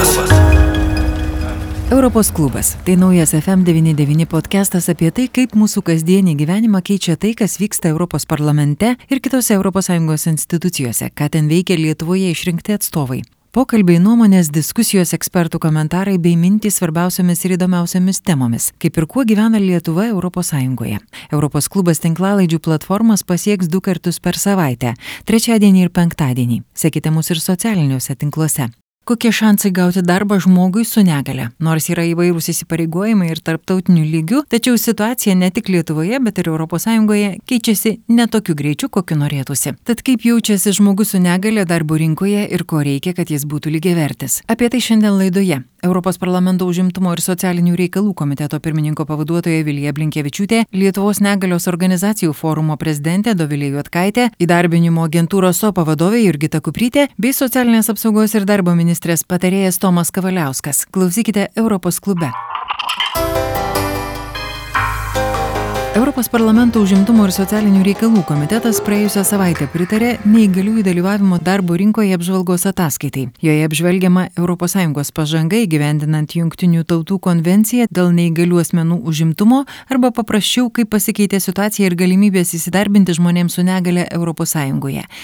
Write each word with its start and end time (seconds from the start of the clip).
klubas. 0.00 0.30
Europos 1.90 2.30
klubas- 2.30 2.76
tai 2.84 2.96
naujas 2.96 3.34
FM99 3.34 4.26
podcastas 4.26 4.88
apie 4.88 5.10
tai, 5.10 5.28
kaip 5.28 5.52
mūsų 5.52 5.82
kasdienį 5.82 6.36
gyvenimą 6.36 6.80
keičia 6.82 7.16
tai, 7.16 7.34
kas 7.34 7.58
vyksta 7.58 7.88
Europos 7.88 8.26
parlamente 8.26 8.96
ir 9.10 9.20
kitose 9.20 9.54
ES 9.54 10.26
institucijose, 10.26 11.10
ką 11.10 11.28
ten 11.30 11.48
veikia 11.48 11.76
Lietuvoje 11.76 12.30
išrinkti 12.30 12.72
atstovai. 12.72 13.22
Pokalbiai, 13.52 13.98
nuomonės, 13.98 14.50
diskusijos, 14.50 15.12
ekspertų 15.12 15.58
komentarai 15.58 16.18
bei 16.18 16.36
mintys 16.36 16.78
svarbiausiamis 16.78 17.44
ir 17.44 17.56
įdomiausiamis 17.56 18.22
temomis, 18.22 18.70
kaip 18.78 18.96
ir 18.96 19.06
kuo 19.06 19.24
gyvena 19.24 19.58
Lietuva 19.58 20.06
ES. 20.06 20.52
Europos 21.32 21.68
klubas 21.68 21.98
tinklalaidžių 21.98 22.60
platformas 22.60 23.24
pasieks 23.24 23.66
du 23.66 23.80
kartus 23.80 24.20
per 24.20 24.34
savaitę- 24.38 24.94
trečiadienį 25.26 25.82
ir 25.82 25.90
penktadienį. 25.90 26.62
Sekite 26.74 27.10
mus 27.10 27.30
ir 27.30 27.36
socialiniuose 27.36 28.14
tinkluose. 28.14 28.70
Kokie 29.10 29.32
šansai 29.34 29.72
gauti 29.74 30.04
darbą 30.06 30.36
žmogui 30.38 30.84
su 30.86 31.02
negale? 31.02 31.48
Nors 31.58 31.88
yra 31.90 32.04
įvairūs 32.06 32.46
įsipareigojimai 32.52 33.32
ir 33.32 33.40
tarptautinių 33.42 34.04
lygių, 34.06 34.42
tačiau 34.54 34.78
situacija 34.78 35.34
ne 35.34 35.48
tik 35.50 35.66
Lietuvoje, 35.74 36.20
bet 36.22 36.38
ir 36.38 36.52
ES 36.52 36.86
keičiasi 37.42 37.96
netokiu 38.06 38.54
greičiu, 38.54 38.86
kokiu 38.86 39.18
norėtųsi. 39.18 39.74
Tad 39.82 40.04
kaip 40.06 40.22
jaučiasi 40.22 40.76
žmogus 40.78 41.10
su 41.10 41.18
negale 41.18 41.66
darbo 41.66 41.98
rinkoje 41.98 42.46
ir 42.54 42.62
ko 42.62 42.84
reikia, 42.86 43.10
kad 43.18 43.34
jis 43.34 43.48
būtų 43.50 43.74
lygiavertis? 43.74 44.44
Apie 44.46 44.70
tai 44.70 44.78
šiandien 44.78 45.18
laidoje. 45.18 45.58
Europos 45.82 46.18
parlamento 46.20 46.66
užimtumo 46.68 47.14
ir 47.16 47.22
socialinių 47.24 47.72
reikalų 47.78 48.12
komiteto 48.14 48.58
pirmininko 48.60 49.06
pavaduotoja 49.08 49.64
Vilija 49.64 49.94
Blinkievičiūtė, 49.96 50.66
Lietuvos 50.76 51.22
negalios 51.24 51.66
organizacijų 51.72 52.34
forumo 52.36 52.76
prezidentė 52.76 53.32
Dovilė 53.34 53.70
Juotkaitė, 53.72 54.28
įdarbinimo 54.44 55.06
agentūros 55.08 55.62
SOPA 55.64 55.86
vadovė 55.88 56.20
Jurgita 56.26 56.60
Kuprytė 56.60 57.06
bei 57.16 57.32
socialinės 57.32 57.88
apsaugos 57.94 58.36
ir 58.36 58.44
darbo 58.44 58.74
ministrės 59.00 59.24
patarėjas 59.24 59.78
Tomas 59.80 60.10
Kavaliauskas. 60.12 60.84
Klausykite 60.92 61.48
Europos 61.56 62.00
klube. 62.04 62.28
Europos 66.20 66.36
parlamento 66.36 66.80
užimtumo 66.84 67.24
ir 67.24 67.32
socialinių 67.32 67.80
reikalų 67.80 68.20
komitetas 68.28 68.82
praėjusią 68.84 69.22
savaitę 69.24 69.64
pritarė 69.72 70.10
neįgaliųjų 70.28 70.82
dalyvavimo 70.84 71.38
darbo 71.40 71.78
rinkoje 71.80 72.12
apžvalgos 72.12 72.66
ataskaitai. 72.68 73.22
Joje 73.40 73.64
apžvelgiama 73.64 74.26
ES 74.36 75.12
pažanga 75.16 75.56
įgyvendinant 75.56 76.34
Junktinių 76.36 76.84
tautų 76.84 77.16
konvenciją 77.24 77.86
dėl 77.88 78.12
neįgalių 78.12 78.60
asmenų 78.60 78.98
užimtumo 79.08 79.62
arba 79.88 80.10
paprasčiau, 80.12 80.68
kaip 80.68 80.90
pasikeitė 80.92 81.40
situacija 81.40 81.88
ir 81.88 81.96
galimybės 81.96 82.52
įsidarbinti 82.52 83.16
žmonėms 83.16 83.56
su 83.56 83.64
negale 83.64 84.04
ES, 84.12 84.54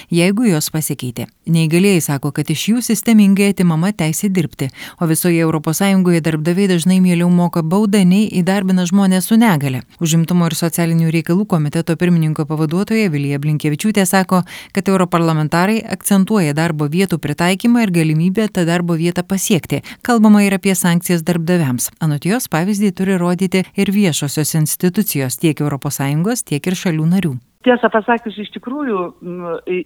jeigu 0.08 0.48
jos 0.48 0.70
pasikeitė. 0.70 1.28
Neįgalieji 1.44 2.06
sako, 2.08 2.32
kad 2.32 2.48
iš 2.48 2.64
jų 2.70 2.80
sistemingai 2.80 3.50
atimama 3.52 3.92
teisė 3.92 4.32
dirbti, 4.32 4.70
o 4.96 5.04
visoje 5.04 5.44
ES 5.44 6.24
darbdaviai 6.24 6.72
dažnai 6.72 7.02
mieliau 7.04 7.28
moka 7.28 7.60
baudą 7.60 8.00
nei 8.00 8.30
įdarbina 8.32 8.88
žmonės 8.88 9.28
su 9.28 9.36
negale. 9.36 9.84
Užimtumo 10.00 10.48
ir 10.48 10.56
socialinių 10.56 10.85
reikalų 10.94 11.46
komiteto 11.46 11.96
pirmininko 11.96 12.44
pavaduotoja 12.46 13.10
Vilija 13.10 13.38
Blinkievičiūtė 13.38 14.04
sako, 14.06 14.42
kad 14.72 14.88
europarlamentarai 14.88 15.80
akcentuoja 15.82 16.54
darbo 16.54 16.86
vietų 16.86 17.18
pritaikymą 17.18 17.82
ir 17.82 17.90
galimybę 17.90 18.48
tą 18.48 18.64
darbo 18.64 18.94
vietą 18.94 19.22
pasiekti. 19.22 19.82
Kalbama 20.02 20.44
ir 20.44 20.54
apie 20.54 20.74
sankcijas 20.74 21.22
darbdaviams. 21.22 21.90
Anot 22.00 22.24
jos 22.24 22.48
pavyzdį 22.48 22.92
turi 22.92 23.18
rodyti 23.18 23.64
ir 23.74 23.90
viešosios 23.90 24.54
institucijos 24.54 25.36
tiek 25.38 25.60
ES, 25.60 26.42
tiek 26.44 26.66
ir 26.66 26.74
šalių 26.74 27.06
narių 27.06 27.36
tiesą 27.66 27.90
pasakius 27.90 28.36
iš 28.38 28.50
tikrųjų 28.54 29.00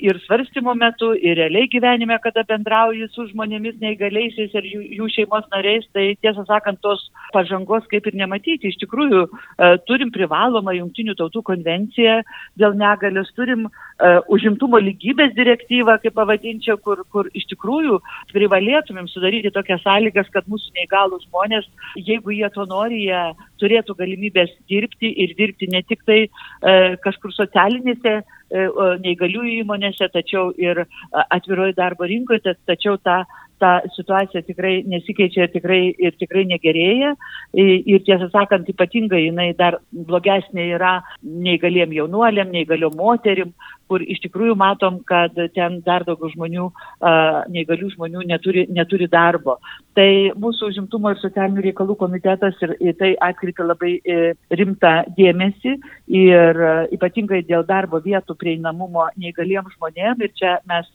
ir 0.04 0.18
svarstymo 0.26 0.74
metu 0.76 1.10
ir 1.16 1.38
realiai 1.38 1.68
gyvenime 1.72 2.18
kada 2.22 2.44
bendrauji 2.48 3.08
su 3.14 3.24
žmonėmis 3.30 3.78
neįgaliaisiais 3.80 4.52
ir 4.58 4.68
jų, 4.68 4.80
jų 4.98 5.08
šeimos 5.14 5.46
nariais, 5.54 5.86
tai 5.94 6.10
tiesą 6.20 6.44
sakant, 6.48 6.80
tos 6.84 7.06
pažangos 7.34 7.86
kaip 7.90 8.06
ir 8.10 8.18
nematyti. 8.20 8.70
Iš 8.70 8.80
tikrųjų, 8.82 9.22
e, 9.26 9.70
turim 9.88 10.12
privalomą 10.12 10.74
Junktinių 10.76 11.16
tautų 11.18 11.42
konvenciją 11.46 12.20
dėl 12.60 12.76
negalios, 12.76 13.30
turim 13.36 13.66
uh, 13.66 14.20
užimtumo 14.32 14.80
lygybės 14.82 15.32
direktyvą, 15.36 15.96
kaip 16.02 16.14
pavadinčiau, 16.16 16.76
kur, 16.84 17.02
kur 17.12 17.28
iš 17.36 17.46
tikrųjų 17.52 17.98
privalėtumėm 18.32 19.08
sudaryti 19.10 19.52
tokias 19.54 19.82
sąlygas, 19.84 20.28
kad 20.34 20.48
mūsų 20.50 20.74
neįgalų 20.76 21.20
žmonės, 21.26 21.68
jeigu 21.96 22.34
jie 22.34 22.48
to 22.54 22.66
nori, 22.68 23.04
jie 23.08 23.22
turėtų 23.62 23.96
galimybės 23.98 24.52
dirbti 24.70 25.12
ir 25.24 25.34
dirbti 25.38 25.70
ne 25.72 25.82
tik 25.86 26.04
tai 26.08 26.20
uh, 26.26 26.98
kažkur 27.04 27.34
socialiniai 27.36 27.69
socialinėse 27.70 28.14
e, 28.18 28.39
neįgaliųjų 28.50 29.60
įmonėse, 29.64 30.10
tačiau 30.14 30.50
ir 30.58 30.84
atviroji 31.10 31.76
darbo 31.78 32.08
rinkoje, 32.10 32.56
tačiau 32.66 32.96
ta, 33.02 33.22
ta 33.60 33.80
situacija 33.96 34.42
tikrai 34.46 34.80
nesikeičia 34.88 35.48
tikrai, 35.52 35.82
ir 35.98 36.16
tikrai 36.20 36.46
negerėja. 36.48 37.14
Ir 37.54 38.04
tiesą 38.06 38.30
sakant, 38.32 38.68
ypatingai 38.72 39.26
jinai 39.26 39.50
dar 39.58 39.80
blogesnė 39.92 40.70
yra 40.76 41.00
neįgaliem 41.22 41.92
jaunuoliam, 41.98 42.50
neįgaliom 42.54 42.96
moterim, 42.98 43.52
kur 43.90 44.04
iš 44.06 44.22
tikrųjų 44.22 44.54
matom, 44.58 45.00
kad 45.06 45.34
ten 45.56 45.80
dar 45.86 46.06
daugiau 46.06 46.30
žmonių, 46.30 46.68
neįgalių 47.50 47.90
žmonių 47.96 48.24
neturi, 48.30 48.64
neturi 48.70 49.10
darbo. 49.10 49.58
Tai 49.98 50.08
mūsų 50.38 50.70
užimtumo 50.70 51.10
ir 51.10 51.18
socialinių 51.20 51.64
reikalų 51.66 51.96
komitetas 51.98 52.60
ir, 52.62 52.76
ir 52.78 52.94
tai 53.00 53.10
atkreipia 53.26 53.66
labai 53.66 53.96
e, 53.98 54.18
rimtą 54.54 54.92
dėmesį 55.16 55.74
ir 56.20 56.60
ypatingai 56.94 57.42
dėl 57.48 57.66
darbo 57.66 57.98
vietų 58.04 58.38
prieinamumo 58.40 59.08
neįgaliems 59.20 59.76
žmonėms. 59.76 60.24
Ir 60.26 60.32
čia 60.40 60.56
mes 60.70 60.88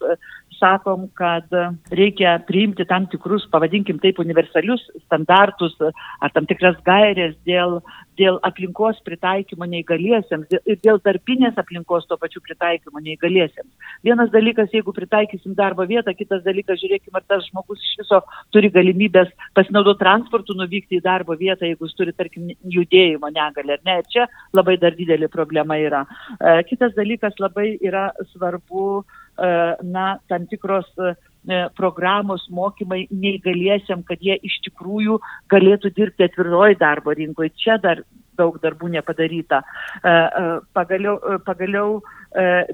sakom, 0.60 1.08
kad 1.20 1.52
reikia 1.92 2.38
priimti 2.48 2.86
tam 2.88 3.08
tikrus, 3.12 3.48
pavadinkim 3.52 4.00
taip, 4.04 4.22
universalius 4.24 4.84
standartus 5.06 5.76
ar 5.84 6.34
tam 6.36 6.48
tikras 6.50 6.78
gairės 6.88 7.36
dėl, 7.48 7.82
dėl 8.20 8.38
aplinkos 8.48 9.00
pritaikymo 9.06 9.68
neįgaliesiems 9.70 10.52
ir 10.58 10.80
dėl 10.84 11.00
darbinės 11.06 11.58
aplinkos 11.62 12.08
to 12.10 12.18
pačiu 12.22 12.42
pritaikymo 12.46 13.02
neįgaliesiems. 13.04 13.70
Vienas 14.06 14.32
dalykas, 14.34 14.72
jeigu 14.74 14.94
pritaikysim 14.96 15.56
darbo 15.58 15.86
vietą, 15.90 16.14
kitas 16.18 16.44
dalykas, 16.46 16.80
žiūrėkime, 16.82 17.20
ar 17.20 17.28
tas 17.30 17.46
žmogus 17.50 17.84
iš 17.84 18.00
viso 18.04 18.22
turi 18.56 18.72
galimybės 18.74 19.32
pasinaudoti 19.58 20.04
transportu, 20.04 20.58
nuvykti 20.58 21.00
į 21.00 21.06
darbo 21.06 21.38
vietą, 21.40 21.68
jeigu 21.68 21.90
jis 21.90 22.00
turi, 22.00 22.16
tarkim, 22.16 22.50
judėjimo 22.78 23.32
negalę, 23.36 23.80
ne. 23.88 24.00
Čia 24.12 24.28
labai 24.56 24.78
dar 24.82 24.98
didelė 24.98 25.30
problema 25.32 25.78
yra. 25.82 26.06
E, 26.40 26.58
kitas 26.70 26.96
dalykas 26.98 27.40
labai 27.44 27.76
yra 27.84 28.10
svarbu, 28.34 28.90
e, 29.02 29.54
na, 29.96 30.10
tam 30.32 30.48
tikros 30.52 30.92
programos 31.78 32.48
mokymai 32.50 33.06
neįgaliesiam, 33.12 34.04
kad 34.08 34.22
jie 34.22 34.38
iš 34.44 34.60
tikrųjų 34.68 35.20
galėtų 35.54 35.94
dirbti 35.96 36.28
atviroji 36.28 36.80
darbo 36.82 37.16
rinkoje. 37.16 37.54
Čia 37.62 37.80
dar 37.84 38.04
daug 38.36 38.58
darbų 38.60 38.90
nepadaryta. 38.98 39.62
Pagaliau, 40.76 41.40
pagaliau 41.48 42.02
E, 42.02 42.25